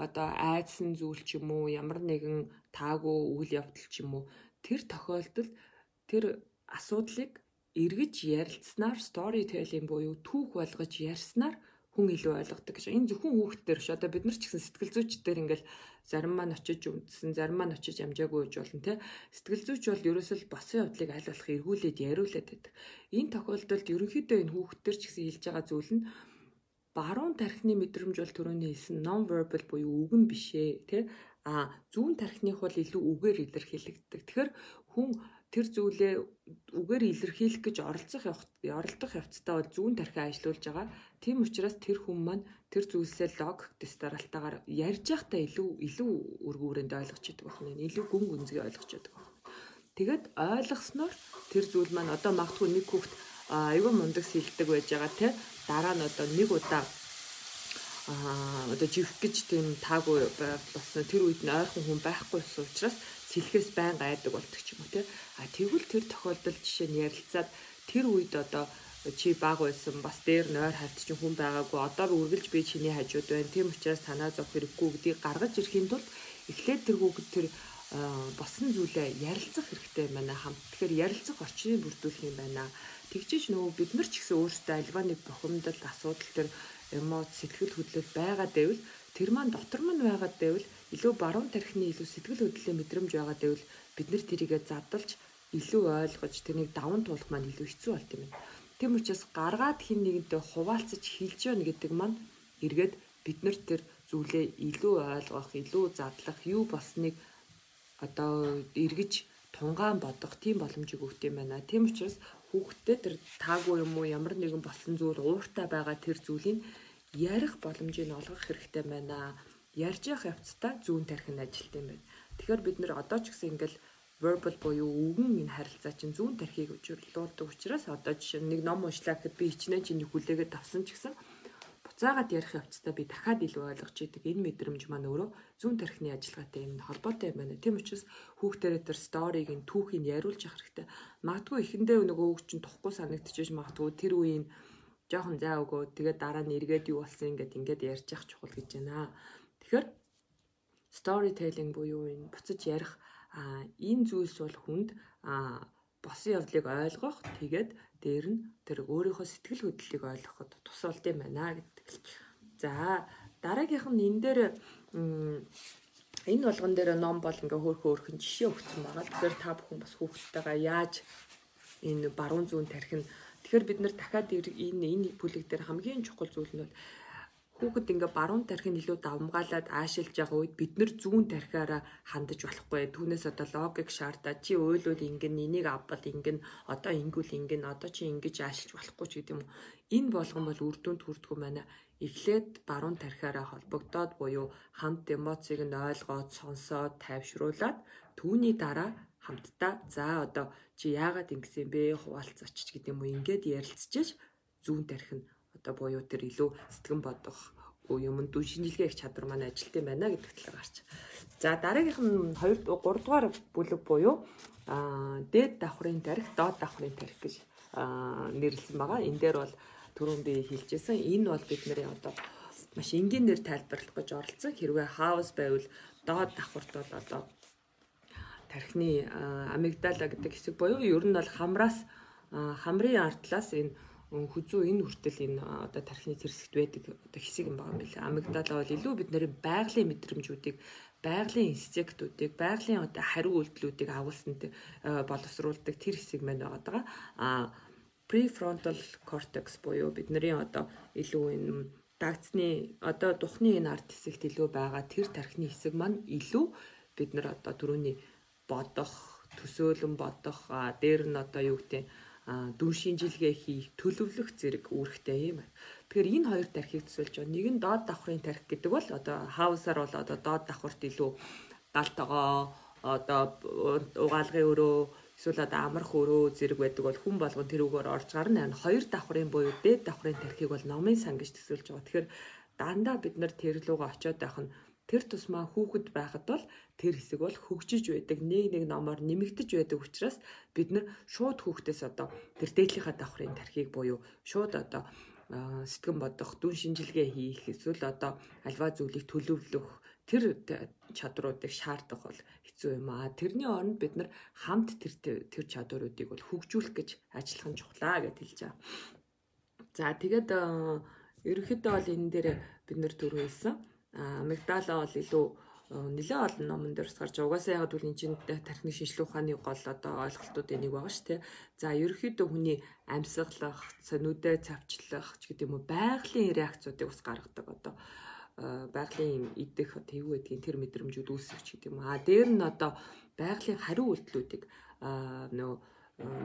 [0.04, 4.24] одоо айдсан зүйл ч юм уу ямар нэгэн таагүй үйл явдал ч юм уу
[4.62, 5.52] тэр тохиолдолд
[6.10, 6.24] тэр
[6.78, 7.32] асуудлыг
[7.84, 11.54] эргэж ярилцсанаар story telling буюу түүх болгож ярьснаар
[11.98, 12.94] хүн илүү ойлгодог гэж.
[12.94, 13.98] Энэ зөвхөн хүүхдтэр ш.
[13.98, 15.66] Одоо бид нар ч гэсэн сэтгэл зүйчдэр ингээл
[16.06, 19.02] зарим маань очиж үндсэн, зарим маань очиж амжаагүй гэж болно те.
[19.34, 22.72] Сэтгэл зүйч бол ерөөсөл босон явдлыг аль болох эргүүлээд яриулаад байдаг.
[23.10, 26.06] Энэ тохиолдолд ерөнхийдөө энэ хүүхдтэр ч гэсэн хэлж байгаа зүйл нь
[26.94, 30.98] баруун тархины мэдрэмж бол төрөний хэлсэн non verbal буюу үгэн бишээ те
[31.48, 34.20] А зүүн тархиных бол илүү үгээр илэрхийлэгддэг.
[34.20, 34.50] Тэгэхээр
[34.92, 35.08] хүн
[35.52, 36.14] тэр зүйлээ
[36.80, 40.86] үгээр илэрхийлэх гэж оролцох оролдох явцдаа бол зүүн тархи ажиллуулж байгаа.
[41.24, 46.12] Тийм учраас тэр хүн маань тэр зүйлсээ логик дистаралтаагаар ярьж байхдаа илүү илүү
[46.48, 47.80] өргөөрөнд ойлгож чаддаг байна.
[47.88, 49.32] Илүү гүн гүнзгий ойлгож чаддаг байна.
[49.96, 51.14] Тэгээд ойлгосноор
[51.50, 53.12] тэр зүйл маань одоо магадгүй нэг хүүхд
[53.48, 55.28] аюун мундаг сэлдэг байж байгаа те
[55.66, 56.84] дараа нь одоо нэг удаа
[58.12, 60.20] аа одоо живх гэж тийм таагүй
[60.74, 62.96] болсон тэр үед нь ойрхон хүн байхгүй учраас
[63.30, 65.00] сэлхээс байнга айдаг болдог ч юм уу те
[65.40, 67.48] а тэгвэл тэр тохиолдолд жишээ нь ярилцаад
[67.90, 68.64] тэр үед одоо
[69.18, 73.28] чи баг байсан бас дээр нойр хавьт чинь хүн байгаагүй одоо үргэлж би чиний хажууд
[73.30, 76.06] байна тийм учраас санаа зовх хэрэггүй гэдгийг гаргаж ирэхийн тулд
[76.50, 77.46] эхлээд тэр хүүхэд тэр
[78.36, 80.60] босон зүйлээ ярилцах хэрэгтэй байна хамт.
[80.76, 82.64] Тэгэхээр ярилцах орчныг бүрдүүлэх юм байна.
[83.08, 86.48] Тэгжиж нөгөө бид нар ч гэсэн өөрсдөө альва нэг бухимдал асуудал төр
[86.92, 88.80] эмоц сэтгэл хөдлөл байгаад байвал
[89.16, 93.64] тэр маань дотор маань байгаад байвал илүү баруун тархины илүү сэтгэл хөдлөлийн мэдрэмж байгаад байвал
[93.96, 95.10] бид нар тэрийгэ задалж
[95.58, 98.36] илүү ойлгож тэрнийг даван туулах маань илүү хэцүү болт юм байна.
[98.78, 102.16] Тэм учраас гаргаад хин нэгэнтэй хуваалцаж хэлж яана гэдэг маань
[102.66, 103.80] эргээд бид нар тэр
[104.10, 107.14] зүйлээ илүү ойлгох, илүү задлах, юу болсныг
[108.06, 108.32] одоо
[108.84, 109.12] эргэж
[109.56, 111.60] тунгаан бодох тийм боломжийг өгд юм байна.
[111.70, 112.16] Тийм учраас
[112.48, 116.58] хүүхдэд тэр таагүй юм уу ямар нэгэн болсон зүйл ууртай байгаа тэр зүйлийг
[117.12, 119.36] ярих боломжийг олгох хэрэгтэй байна.
[119.86, 122.04] Ярьж явах явцдаа зүүн тархин ажилт юм байна.
[122.38, 123.76] Тэгэхээр бид нэр одоо ч гэсэн ингээл
[124.18, 129.14] verbal буюу үгэн энэ харилцаа чинь зүүн тархийг өчрлүүлдэг учраас одоо жишээ нэг ном уншлаа
[129.14, 131.14] гэхэд би хичнээн чинь хүлээгээд тавсан ч гэсэн
[131.86, 135.30] буцаагаад ярих явцдаа би дахиад илүү ойлгож идэг энэ мэдрэмж маань өөрөө
[135.62, 137.62] зүүн тархины ажиллагаатай юм холбоотой юм байна.
[137.62, 138.02] Тийм учраас
[138.42, 140.86] хүүхдэрээ тэр сториг нь түүхийг яриулж явах хэрэгтэй.
[141.26, 144.44] Магадгүй эхэндээ нөгөө хүүхд чинь тухгүй санагдчихж магадгүй тэр үеийн
[145.10, 148.68] жоохон зай өгөө тэгээд дараа нь эргээд юу болсон ингээд ингээд ярьж явах чухал гэж
[148.76, 149.08] байна.
[149.68, 149.86] Тэгэхээр
[150.88, 152.96] storytelling буюу энэ буцаж ярих
[153.76, 154.96] энэ зүйлс бол хүнд
[155.28, 155.60] а
[156.00, 161.60] босон явдлыг ойлгох тэгээд дээр нь тэр өөрийнхөө сэтгэл хөдлөлийг ойлгоход тус болд юм байна
[161.60, 162.00] гэдэг.
[162.56, 163.04] За
[163.44, 164.40] дараагийнх нь энэ дээр
[166.32, 169.04] энэ болгон дээр ном бол ингээ хөөх хөөхөн жишээ өгсөн байгаа.
[169.04, 170.94] Тэгэхээр та бүхэн бас хүүхдтэйгээ яаж
[171.84, 173.08] энэ баруун зүүн тарих нь
[173.44, 176.72] тэгэхээр бид нэр дахиад энэ энэ бүлэг дээр хамгийн чухал зүйл нь бол
[177.58, 182.82] Хүүхэд ингээ баруун тархийг илүү давмгаалаад аашилж байгаа үед бид нэр зүүн тархиараа хандаж болохгүй.
[182.94, 186.38] Түүнээс одоо логик шаардаа чи ойлвол ингэн энийг авбал ингэн
[186.74, 189.42] одоо ингүүл ингэн одоо чи ингэж аашилж болохгүй ч гэдэг юм.
[189.96, 191.62] Энэ болгон бол үр дүнд хүрдэг юм байна.
[192.06, 194.46] Эхлээд баруун тархиараа холбогдоод буюу
[194.78, 197.76] хамт эмоцийг нь ойлгоод сонсоод тайвшруулад
[198.18, 198.90] түүний дараа
[199.24, 200.46] хамтдаа за одоо
[200.78, 204.08] чи яагаад ингэсэн бэ хуваалцаач гэдэг юм уу ингээд ярилцчихэж
[204.64, 205.26] зүүн тархи нь
[205.68, 207.52] одоо буюу тэр илүү сэтгэн бодох
[207.92, 210.74] юмд дүү шинжилгээ их чадвар маань ажилт юм байна гэдэг талаар гарч.
[211.40, 214.24] За дараагийнх нь 2 3 дугаар бүлэг буюу
[214.64, 217.34] аа дээд давхрын тарих, доод давхрын тарих гэж
[218.40, 219.04] нэрлсэн байгаа.
[219.04, 219.54] Энэ дээр бол
[219.96, 220.96] түрүүн би хэлжсэн.
[220.96, 222.12] Энэ бол бидний одоо
[222.76, 224.52] маш энгийнээр тайлбарлах гэж оролцсон.
[224.56, 225.66] Хэрвээ хаус байвал
[226.08, 227.20] доод давхарт бол одоо
[228.48, 229.04] тархины
[229.52, 231.84] амигдала гэдэг хэсэг буюу ер нь бол хамраас
[232.32, 233.72] хамрын артлаас энэ
[234.08, 238.06] хүзүү энэ хүртэл энэ одоо тархины зэрсэгт байдаг одоо хэсэг юм байгаа юм билээ.
[238.08, 240.56] Амигдала бол илүү бид нарын байгалийн мэдрэмжүүдийг
[241.04, 244.42] байгалийн инстинктүүдийг байгалийн одоо хариу үйлдэлүүдийг агуулсанд
[244.82, 246.82] боловсруулдаг тэр хэсэг маань байгаа.
[247.20, 247.52] А
[248.08, 250.64] prefrontal cortex буюу бидний одоо
[250.96, 251.52] илүү энэ
[252.00, 256.46] дагцны одоо духны энэ арт хэсэгт илүү байгаа тэр тархины хэсэг маань илүү
[256.96, 257.96] бид нар одоо түрүүний
[258.48, 258.94] бодох,
[259.38, 260.48] төсөөлөн бодох,
[260.80, 261.84] дээр нь одоо юу гэдэг
[262.28, 265.38] дүн шинжилгээ хийх, төлөвлөх зэрэг үүрэгтэй юм.
[265.88, 267.32] Тэгэхээр энэ хоёр тархийг төсөөлж байгаа.
[267.32, 271.10] Нэг нь доод давхрын тархи гэдэг бол одоо хаусаар бол одоо доод давхарт илүү
[271.72, 272.52] галтогоо
[272.84, 273.22] одоо
[274.04, 274.76] угаалгын өрөө
[275.16, 278.44] эсвэл одоо амарх өрөө зэрэг байдаг бол хүн болгон тэр үгээр орж гарна.
[278.44, 281.86] Энэ хоёр давхрын буюу дээд давхрын тархийг бол номын сан гэж төсөөлж байгаа.
[281.88, 282.08] Тэгэхээр
[282.60, 284.52] дандаа бид нар тэр лугаа очиод байх нь
[284.88, 286.44] тэр тусмаа хүүхэд байхад бол
[286.80, 290.16] тэр хэсэг бол хөгжиж байдаг нэг нэг номоор нэмэгдэж байдаг учраас
[290.56, 292.08] бид нар шууд хүүхдээс одоо
[292.40, 294.82] тэр дээдлийнхаа давхрын тархийг буюу шууд одоо
[295.28, 298.16] сэтгэн бодох, дүн шинжилгээ хийх эсвэл одоо
[298.48, 299.68] альва зүйлийг төлөвлөх
[300.08, 300.40] тэр
[300.96, 303.12] чадруудыг шаардах бол хэцүү юм аа.
[303.12, 308.14] Тэрний оронд бид нар хамт тэр тэр чадваруудыг бол хөгжүүлэх гэж ажиллах нь чухлаа гэж
[308.16, 308.56] хэлж байгаа.
[309.76, 310.28] За тэгээд
[311.28, 312.28] ерөнхийдөө бол энэ дээр
[312.64, 313.28] бид нар түрүү
[313.92, 315.26] хэлсэн амигдала бол илүү
[315.68, 320.60] нэлээд олон номон дээр гарч угаасаа яг энэ чинь тархины шинжилгээ ухааны гол одоо ойлголтуудын
[320.64, 321.20] нэг байгаа шүү дээ.
[321.60, 327.74] За ерөөхдөө хүний амьсгалах, нүдэ цавчлах ч гэдэг юм уу байгалийн реакцуудыг бас гаргадаг одоо
[328.72, 331.84] байгалийн идэх одоо юу гэдгийг тэр мэдрэмжүүд үүсгэж гэдэг юм.
[331.84, 332.72] А дээр нь одоо
[333.20, 334.48] байгалийн хариу үйлдэлүүдийг
[335.36, 335.58] нөгөө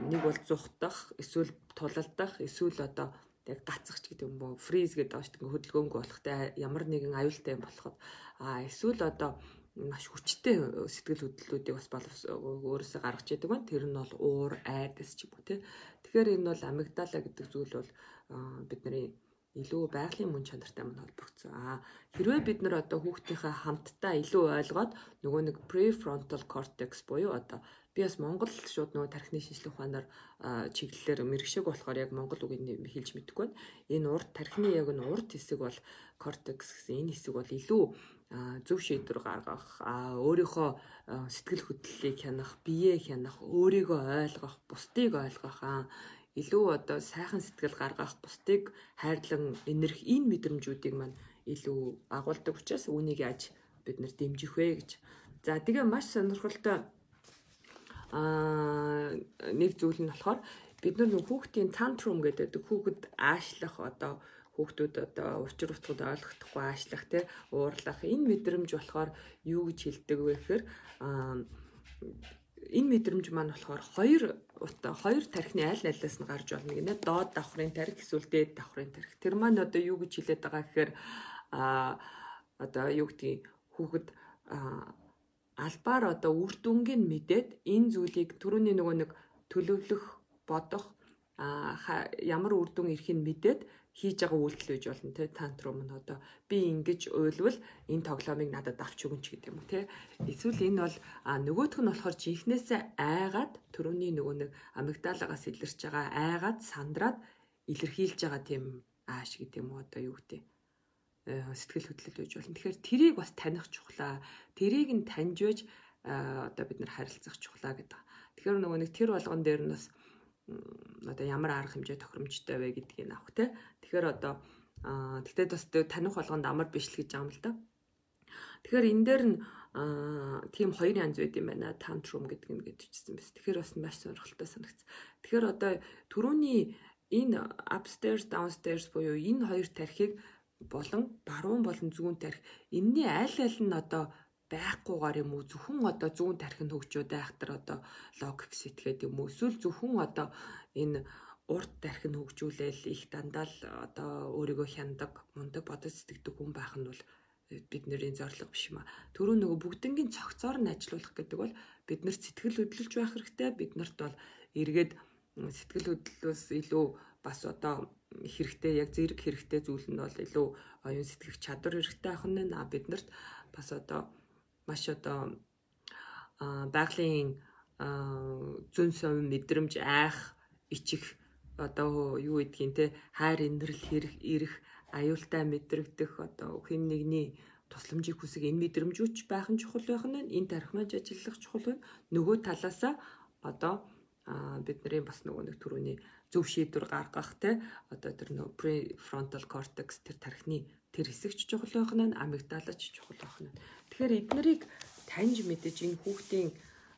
[0.08, 3.12] нэг бол зүхтах, эсвэл тулалдах, эсвэл одоо
[3.52, 7.52] яг гацах ч гэдэг юм бо фриз гэдэг шүү дээ хөдөлгөөнгөө болохтай ямар нэгэн аюултай
[7.56, 7.96] юм болоход
[8.40, 9.30] а эсвэл одоо
[9.74, 10.56] маш хүчтэй
[10.94, 13.66] сэтгэл хөдлөлүүдийг бас өөрөөсөө гаргаж яадаг байна.
[13.70, 15.58] Тэр нь бол уур, айдас ч юм уу тий.
[16.02, 17.90] Тэгэхээр энэ бол амигдала гэдэг зүйл бол
[18.70, 19.06] бидний
[19.62, 21.50] илүү байгалийн мөн чанартай мань холбогдсон.
[21.54, 21.78] Аа
[22.14, 27.58] хэрвээ бид нар одоо хүүхдийнхээ хамтдаа илүү ойлгоод нөгөө нэг prefrontal cortex буюу одоо
[27.94, 30.06] би бас Монгол шууд нөгөө тархины шинжилгээ ухаанаар
[30.74, 33.58] чиглэлээр мэрэгшээг болохоор яг монгол үгийг хэлж мэдэхгүй байна.
[33.94, 35.78] Энэ урд тархины яг нь урд хэсэг бол
[36.18, 37.84] кортекс гэсэн энэ хэсэг бол илүү
[38.66, 39.78] зөв шийдвэр гаргах,
[40.18, 40.68] өөрийнхөө
[41.30, 45.62] сэтгэл хөдлөлийг хянах, биеэ хянах, өөрийгөө ойлгох, бусдыг ойлгох
[46.34, 51.14] илүү одоо сайхан сэтгэл гаргах, бусдыг хайрлан энерх энэ мэдрэмжүүдийг маань
[51.46, 53.54] илүү агуулдаг учраас үүнийг яаж
[53.84, 54.90] бид нэр дэмжих вэ гэж.
[55.44, 56.82] За тэгээ маш сонирхолтой
[58.14, 59.10] аа
[59.60, 60.40] нэг зүйл нь болохоор
[60.82, 64.12] бид нар нэг хүүхдийн тантрум гэдэг хүүхэд аашлах одоо
[64.54, 67.18] хүүхдүүд одоо учир утгад ойлгохдохгүй аашлах те
[67.50, 69.10] уурлах энэ мэдрэмж болохоор
[69.54, 70.62] юу гэж хэлдэг вэ гэхээр
[72.78, 74.22] энэ мэдрэмж маань болохоор хоёр
[75.02, 79.14] хоёр тархины аль алиас нь гарч болно гинэ доод давхрын тархи эсвэл дээд давхрын тархи
[79.22, 80.90] тэр маань одоо юу гэж хэлээд байгаа гэхээр
[81.50, 81.98] а
[82.64, 83.42] одоо юу гэдгийг
[83.74, 84.06] хүүхэд
[85.56, 89.10] албаар одоо үр дүнгийн мэдээд энэ зүйлийг түрүүний нөгөө нэг
[89.50, 90.04] төлөвлөх
[90.48, 90.84] бодох
[92.34, 93.60] ямар үр дүн ирэхийг мэдээд
[93.94, 96.18] хийж байгаа үйлдэл гэж болно те тантрум нь одоо.
[96.48, 97.58] Би ингэж уйлвал
[97.92, 99.86] энэ тоглоомыг надад авч өгөн ч гэдэг юм уу те.
[100.26, 100.96] Эсвэл энэ бол
[101.46, 107.16] нөгөөх нь болохоор жинхнээсээ айгаад түрүүний нөгөө нэг амигдалагаас илэрч байгаа айгаад сандраад
[107.70, 108.62] илэрхийлж байгаа тийм
[109.14, 110.42] ааш гэдэг юм уу одоо юу гэдэг
[111.24, 112.54] сэтгэл хөдлөл гэж болно.
[112.54, 114.20] Тэгэхээр тэрийг бас таних чухлаа.
[114.52, 115.58] Тэрийг нь таньж байж
[116.04, 117.96] одоо бид нар харилцах чухлаа гэдэг.
[118.36, 119.88] Тэгэхээр нөгөө нэг тэр болгон дээр нь бас
[121.08, 123.56] одоо ямар арга хэмжээ тохиромжтой вэ гэдгийг авах те.
[123.80, 124.32] Тэгэхээр одоо
[125.24, 127.52] тэгтээ бас таних болгонд амар биш л гэж байгаа юм л да.
[128.68, 129.36] Тэгэхээр энэ дээр нь
[130.52, 131.72] тийм хоёр янз байд юм байна.
[131.80, 133.34] Tantrum гэдэг нь гэдчихсэн байсан.
[133.40, 134.88] Тэгэхээр бас маш сонирхолтой санагдсан.
[135.24, 135.72] Тэгэхээр одоо
[136.12, 136.76] түрүүний
[137.08, 137.38] энэ
[137.72, 140.12] upstairs downstairs буюу энэ хоёр тархийг
[140.74, 142.40] болон баруун болон зүүн тарих
[142.78, 144.04] энэний аль аль нь одоо
[144.52, 147.78] байхгүйгээр юм уу зөвхөн одоо зүүн тархинд хөгжөөд айхтар одоо
[148.20, 150.26] логик сэтгээд юм уу эсвэл зөвхөн одоо
[150.82, 150.98] энэ
[151.54, 156.88] урд тархинд хөгжүүлэл их дандаа л одоо өөрийгөө хяндаг мундаг бодож сэтгэдэг хүн байх нь
[156.88, 157.00] бол
[157.70, 158.88] бидний зорилго биш юм а.
[159.14, 161.54] Төрөө нөгөө бүгднгийн цогцоор нь ажилуулах гэдэг бол
[161.88, 163.50] биднэрт сэтгэл хөдлөж байх хэрэгтэй.
[163.60, 164.16] Биднэрт бол
[164.60, 164.92] эргээд
[165.36, 166.86] сэтгэл хөдлөлөөс илүү
[167.24, 167.74] бас одоо
[168.34, 170.46] хэрэгтэй яг зэрэг хэрэгтэй зүйл нь бол илүү
[170.86, 172.52] оюун сэтгэх чадвар хэрэгтэй ах нь.
[172.52, 173.08] А биднэрт
[173.54, 174.00] бас одоо
[174.68, 175.18] маш одоо
[176.74, 177.30] байгалийн
[178.74, 180.18] зүн совин мэдрэмж айх
[180.74, 181.04] ичих
[181.66, 182.84] одоо юу гэдгийг те
[183.18, 184.54] хайр инэрл хэрэг ирэх
[184.98, 187.26] аюултай мэдрэгдэх одоо хэн нэгний
[187.70, 191.82] тусламжийг хүсэх энэ мэдрэмжүүч байх нь чухал байх нь энэ тархимаж ажиллах чухал байна.
[192.14, 192.94] Нөгөө талаасаа
[193.50, 193.74] одоо
[194.66, 195.96] бидний бас нөгөө нэг төрөний
[196.34, 197.62] зөв шийдвэр гаргах те
[197.94, 203.38] одоо тэр нөө prefrontal cortex тэр тархины тэр хэсэгч чухал байх нь амигдалач чухал байх
[203.38, 203.54] нь.
[203.90, 204.62] Тэгэхээр эднэрийг
[205.06, 206.50] таньж мэдэж энэ хүүхдийн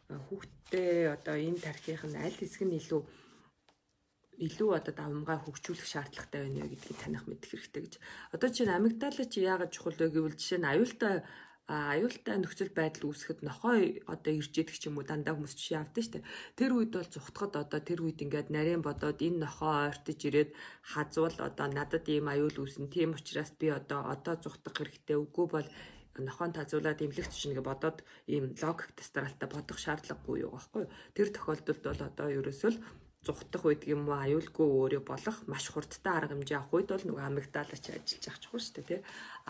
[0.08, 3.02] хүүхдтэй одоо энэ тархийнх нь аль хэсэг нь илүү
[4.46, 7.94] илүү одоо давмгай хөгжүүлэх шаардлагатай байна гэдгийг таних мэдэх хэрэгтэй гэж.
[8.36, 11.24] Одоо чинь амигдалач яагаад чухал вэ гэвэл жишээ нь аюултай
[11.66, 16.04] аюултай нөхцөл байдал үүсгэхэд нохой одоо ирж идэх ч юм уу дандаа хүмүүс жишээ авдаг
[16.06, 16.26] штэ.
[16.54, 20.54] Тэр үед бол зүхтахад одоо тэр үед ингээд нарийн бодоод энэ нохоо ойртож ирээд
[20.94, 22.86] хазвал одоо надад ийм аюул үүснэ.
[22.86, 25.18] Тийм учраас би одоо одоо зүхтах хэрэгтэй.
[25.18, 25.68] Үгүй бол
[26.22, 30.92] нохоон тазуулаад имлэгч чинь гэ бодоод ийм логик тестаралтай бодох шаардлагагүй юу байхгүй юу?
[31.18, 32.78] Тэр тохиолдолд бол одоо ерөөсөө л
[33.26, 37.26] зүхтах үед юм уу аюулгүй өөрийг болох маш хурдтай арга хэмжээ авах үед бол нөгөө
[37.26, 39.00] амигдалач ажиллаж ах чухал шүү дээ тий.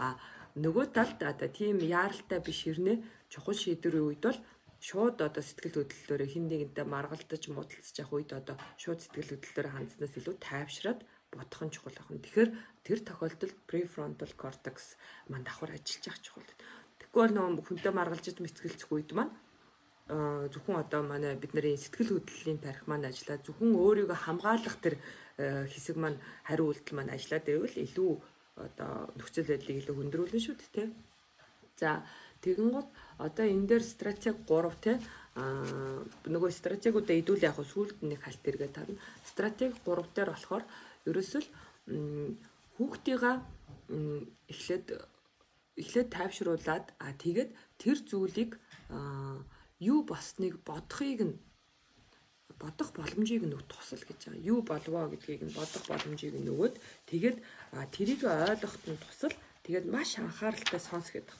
[0.00, 0.16] А
[0.57, 2.97] нөгөө талд одоо тийм яаралтай биш хэрнээ
[3.33, 4.40] чухал шийдвэрийн үед бол
[4.81, 10.14] шууд одоо сэтгэл хөдлөлөөр хин нэгэнтэй маргалдаж муудалцаж явах үед одоо шууд сэтгэл хөдлөлөөр хандснаас
[10.16, 11.01] илүү тайвшраад
[11.37, 12.25] бодох нь чухал ахын.
[12.25, 12.51] Тэгэхээр
[12.87, 14.97] тэр тохиолдолд prefrontal cortex
[15.29, 16.51] маань давхар ажиллаж явах чухал.
[17.01, 19.33] Тэгэхгүй бол нөгөө хүнтэй маргалжиж мэцгэлцэх үед маань
[20.07, 25.03] зөвхөн одоо манай бидний сэтгэл хөдлөлийн тарих маань ажиллаад зөвхөн өөрийгөө хамгаалах тэр
[25.37, 28.12] хэсэг маань хариу үйлдэл маань ажиллаад байвал илүү
[28.57, 30.88] одоо нөхцөл байдлыг илүү хөндрүүлнэ шүү дээ тий.
[31.77, 32.03] За
[32.40, 32.88] тэгэн гол
[33.21, 34.97] одоо энэ дээр стратеги 3 тий
[35.37, 35.45] а
[36.25, 38.97] нөгөө стратегиудаа идүүл яг сүүлд нэг халт эргээ тарна.
[39.29, 40.64] Стратеги 3 дээр болохоор
[41.05, 41.47] ерөөсөл
[42.77, 43.37] хүүхдийгаа
[44.53, 44.87] эхлээд
[45.77, 48.57] эхлээд тайвшруулад а тэгээд тэр зүйлийг
[49.81, 51.37] юу болсныг бодохыг нь
[52.61, 54.49] бодох боломжийг нь тусал гэж байгаа.
[54.53, 56.75] Юу болвоо гэдгийг нь бодох боломжийг нь өгөөд
[57.11, 57.38] тэгээд
[57.95, 61.37] тэрийг ойлгоход нь тусал тэгээд маш анхааралтай сонс гэдэг.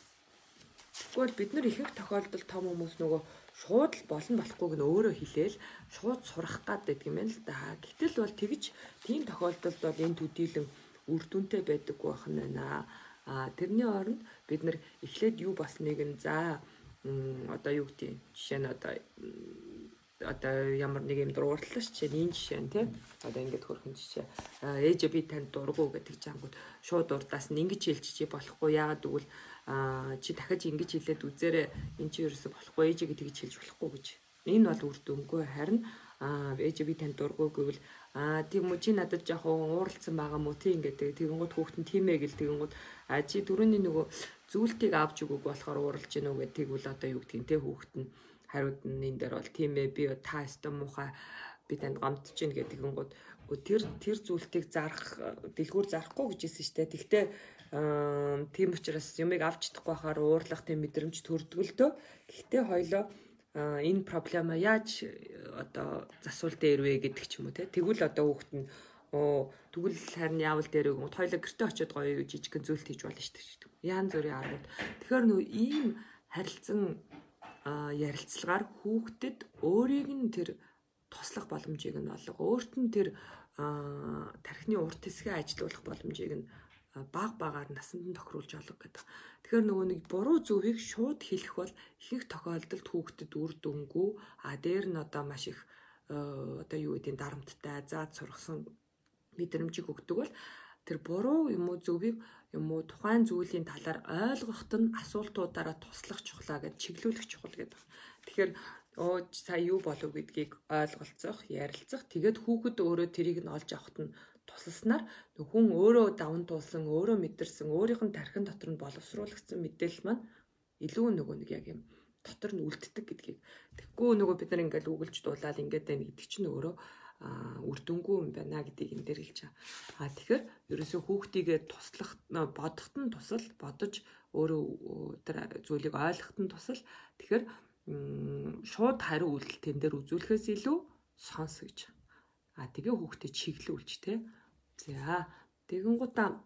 [0.96, 3.20] Тэгвэл бид нар ихэнх тохиолдолд том хүмүүс нөгөө
[3.61, 5.57] шууд л болон болохгүйг нь өөрөө хэлээл
[5.94, 7.57] шууд сурах гад байдаг юм байна л да.
[7.85, 8.62] Гэтэл бол тэгж
[9.05, 10.66] тийм тохиолдолд бол энэ төдийлөн
[11.12, 12.85] үр дүнтэй байдаг байх нь байна.
[13.26, 14.76] А тэрний оронд бид нар
[15.07, 16.61] эхлээд юу басныг нь за
[17.57, 18.92] одоо юу гэдэг жишээ нь одоо
[20.24, 22.85] одоо ямар нэг юм дургуурлаа ч чинь энэ жишээ нь тий
[23.20, 24.24] одоо ингээд хөрхэн жишээ.
[24.88, 28.81] Ээж би танд дургу гэдэг чангууд шууд урдаас нь ингэж хэлчих болохгүй.
[28.81, 29.29] Яагаад гэвэл
[30.24, 31.66] чи дахиж ингэж хэлээд үзээрэй.
[32.00, 34.07] Эн чи ерөөсө болохгүй ээж гэж хэлж болохгүй гэж.
[34.48, 35.85] Энэ бол үр дүнгүй харин
[36.64, 37.81] ээж би танд дургу гэвэл
[38.16, 42.09] аа тийм үү чи надад жоохон ууралцсан байгаа мó тий ингээд тэгэнгүүт хүүхэд нь тийм
[42.09, 42.72] ээ гэл тэгэнгүүт
[43.12, 44.05] а чи түрүүний нөгөө
[44.48, 48.09] зүйлтийг авч өгөөг болохоор ууралж гинөө гэдэг тэгвэл одоо юу гэдгийг тий хүүхэд нь
[48.52, 51.11] хариуд нь энэ дээр бол тийм ээ би та өстө муухай
[51.68, 53.11] би танд гомдож гин гэдэг гингууд
[53.54, 55.18] тэр тэр зүйлтийг зарах
[55.54, 56.94] дэлгүүр зарахгүй гэж хэлсэн дээ.
[56.94, 57.24] Тэгтээ
[58.54, 61.94] тийм учраас юмыг авч чадахгүй байхаар уурлах тийм мэдрэмж дөө.
[62.26, 63.04] Гэхдээ хоёлоо
[63.54, 65.06] энэ проблема яаж
[65.54, 67.70] одоо засвал дээр вэ гэдэг ч юм уу те.
[67.70, 68.66] Тэгвэл одоо хүүхэд нь
[69.14, 73.46] оо тэгвэл харин яавал дээр өгөн хоёлоо гэрте очиод гоё жижигхэн зүйлт хийж болно дээ.
[73.87, 74.66] Яан зүрийн аргууд.
[75.00, 75.87] Тэгэхээр нөө ийм
[76.35, 76.98] харилцан
[77.66, 80.48] ярилцлагаар хүүхдэд өөрийг нь тэр
[81.11, 82.38] туслах боломжийг нь олго.
[82.38, 83.18] Өөрт нь тэр
[83.57, 86.48] тархины урт хэсгээ ажилуулах боломжийг нь
[87.12, 89.05] баг багаар насанд нь тохируулж олго гэдэг.
[89.42, 94.09] Тэгэхээр нөгөө нэг буруу зөвийг шууд хэлэх бол ихэнх тохиолдолд хүүхдэд үр дүнгүй
[94.46, 95.61] а дээр нь одоо маш их
[96.09, 98.64] одоо юу гэдэг дарамттай заад сургасан
[99.37, 100.33] мэдрэмжийг өгдөг бол
[100.87, 102.16] тэр буруу юм уу зөвийг
[102.58, 107.80] юм уу тухайн зүйлийн талаар ойлгоход нь асуултуудаараа туслах чухлаа гэж чиглүүлэх чухал гэдэг.
[108.26, 108.50] Тэгэхээр
[109.04, 112.02] оо сая юу болов гэдгийг ойлголцох, ярилцах.
[112.12, 114.14] Тэгээд хүүхэд өөрөө тэрийг нь олж авахт нь
[114.48, 115.02] тусалснаар
[115.50, 120.22] хүн өөрөө даван туулсан, өөрөө мэдэрсэн, өөрийнх нь тархин дотор нь боловсруулагдсан мэдээлэл маань
[120.86, 121.80] илүү нөгөө нэг яг юм
[122.26, 123.38] дотор нь үлддэг гэдгийг.
[123.76, 126.74] Тэгэхгүй нөгөө бид нар ингээл үгэлж дуулаад ингээд байна гэдэг чинь өөрөө
[127.20, 129.57] үр дүнгүй юм байна гэдгийг энэ дээр хэлж байгаа.
[130.05, 133.94] А тэгэхээр ерөөсөө хүүхдийгээ туслах бодоход нь тусал бодож
[134.37, 134.64] өөрөө
[135.24, 136.81] тэр зүйлийг ойлгоход нь тусал
[137.16, 137.44] тэгэхээр
[138.68, 140.79] шууд хариу үйлдэл тэн дээр үзүүлэхээс илүү
[141.16, 141.79] сонс гэж.
[142.61, 144.20] А тэгээ хүүхдэд чиглүүлж те.
[144.76, 145.24] За
[145.70, 146.44] тэгэн гутаа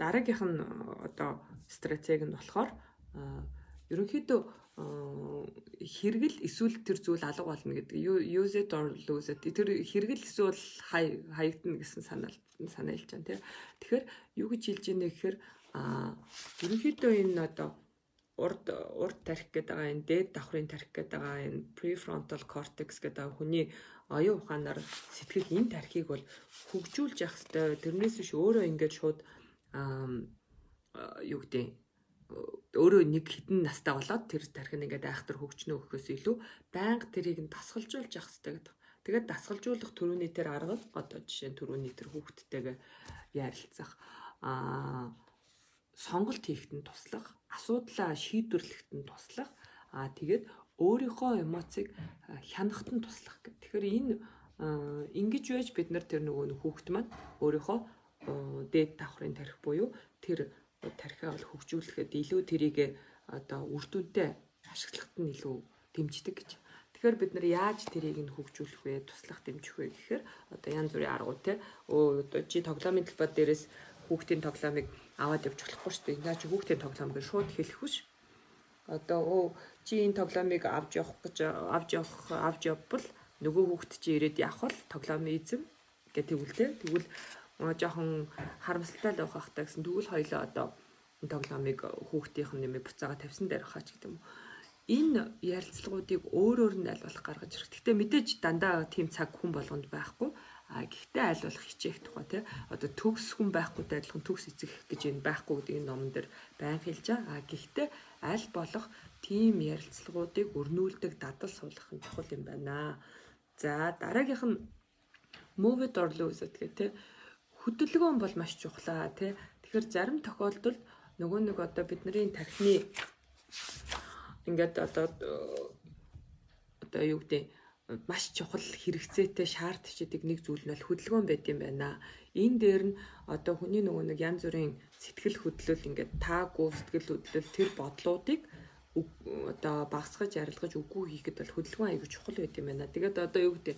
[0.00, 0.58] дараагийнх нь
[1.06, 1.38] одоо
[1.70, 2.70] стратеги нь болохоор
[3.92, 4.40] ерөнхийдөө
[4.76, 7.96] хэрэгэл эсвэл тэр зүйл алга болно гэдэг.
[7.96, 9.40] Use it or lose it.
[9.40, 10.60] Тэр хэрэгэл эсвэл
[10.90, 13.40] хаягдана гэсэн санаал санаалж байна тийм.
[13.80, 14.04] Тэгэхээр
[14.36, 15.36] юу гэж хэлж ийнэ гэхээр
[15.76, 16.12] а
[16.64, 17.68] ерөнхийдөө энэ одоо
[18.36, 18.64] урд
[19.00, 23.72] урд тарих гэдэг байгаа энэ дээд давхрын тарих гэдэг байгаа энэ prefrontal cortex гэдэг хүний
[24.12, 24.80] оюун ухаанаар
[25.16, 26.24] сэтгэл энэ тархийг бол
[26.68, 27.80] хөгжүүлж явах хэрэгтэй.
[27.84, 29.18] Тэрнээс биш өөрөө ингээд шууд
[31.32, 31.64] юу гэдэг
[32.30, 36.36] өөрөө нэг хідэн настай болоод тэр тархин ингээд айхтар хөгжнө өгөхөөс илүү
[36.74, 38.74] байнга тэрийг нь дасгалжуулж явах хэрэгтэй гэдэг.
[39.06, 42.76] Тэгээд дасгалжуулах төрөний тэр арга одоо жишээ нь төрөний тэр хүүхдтэйгээ
[43.38, 43.94] ярилцах
[44.42, 45.14] аа
[45.94, 49.48] сонголт хийхэд нь туслах, асуудлаа шийдвэрлэхэд нь туслах,
[49.96, 50.44] аа тэгээд
[50.76, 51.88] өөрийнхөө эмоцийг
[52.52, 53.56] хянахад нь туслах гэх.
[53.62, 54.14] Тэгэхээр энэ
[55.16, 57.08] ингэж байж бид нар тэр нөгөө хүүхэд маань
[57.40, 57.78] өөрийнхөө
[58.72, 59.88] дээд давхрын тарих буюу
[60.20, 60.52] тэр
[61.00, 62.78] тархиа бол хөгжүүлэхэд илүү тэрийг
[63.36, 64.28] одоо үр дүнтэй
[64.72, 65.56] ашиглахад нь илүү
[65.94, 66.50] дэмждэг гэж.
[66.92, 70.22] Тэгэхээр бид нар яаж тэрийг нь хөгжүүлэх вэ, туслах дэмжих вэ гэхээр
[70.54, 71.52] одоо янз бүрийн аргууд те
[71.92, 73.62] өө чи тоглоомын талбай дээрээс
[74.06, 74.86] хүүхдийн тоглоомыг
[75.20, 76.40] аваад явж болохгүй шүү дээ.
[76.40, 77.96] Чи хүүхдийн тоглоомыг шууд хэлэх биш.
[78.86, 79.44] Одоо өө
[79.86, 81.36] чи энэ тоглоомыг авч явах гэж
[81.76, 83.06] авч явах авч явбал
[83.44, 85.62] нөгөө хүүхд чи ирээд явах бол тоглоомын эзэм
[86.22, 87.06] тэгвэл те тэгвэл
[87.58, 88.28] жоохон
[88.60, 90.66] харамсалтай л байх хэрэгтэй гэсэн тэгвэл хоёлоо одоо
[91.24, 91.80] тоглоомыг
[92.12, 94.20] хүүхдийнх нь нэмээ буцаага тавьсан дээр хаач гэдэг юм.
[94.86, 97.72] Энэ ярилцлагуудыг өөрөөр нь аль болох гаргаж ирэх.
[97.74, 100.30] Гэтэ мэдээж дандаа тийм цаг хүн болгонд байхгүй.
[100.70, 102.42] А гэхдээ болох хичээх тухай тий.
[102.70, 106.28] Одоо төгс хүн байхгүйтэй адилхан төгс эцэх гэж энэ байхгүй гэдэг энэ номон дээр
[106.60, 107.34] байн хэлж байгаа.
[107.34, 107.88] А гэхдээ
[108.30, 108.86] аль болох
[109.26, 113.00] тийм ярилцлагуудыг өрнүүлдэг дадал суулгах нь чухал юм байна.
[113.58, 114.58] За дараагийнх нь
[115.58, 116.90] move it or lose it гэх тий
[117.66, 119.34] хөдөлгөөн бол маш чухлаа тий.
[119.66, 120.78] Тэгэхээр зарим тохиолдолд
[121.18, 122.86] нөгөө нэг одоо бидний тархины
[124.46, 125.10] ингээд одоо
[126.84, 127.42] одоо юу гэдэг
[128.06, 131.98] маш чухал хэрэгцээтэй шаардж идэг нэг зүйл нь хөдөлгөөн байд юм байна.
[132.38, 132.98] Энэ дээр нь
[133.34, 138.40] одоо хүний нөгөө нэг янз бүрийн сэтгэл хөдлөл ингээд таагүй сэтгэл хөдлөл тэр бодлуудыг
[139.52, 142.86] одоо багсгаж арилгаж үгүй хийхэд бол хөдөлгөөн аягүй чухал байд юм байна.
[142.94, 143.76] Тэгээд одоо юу гэдэг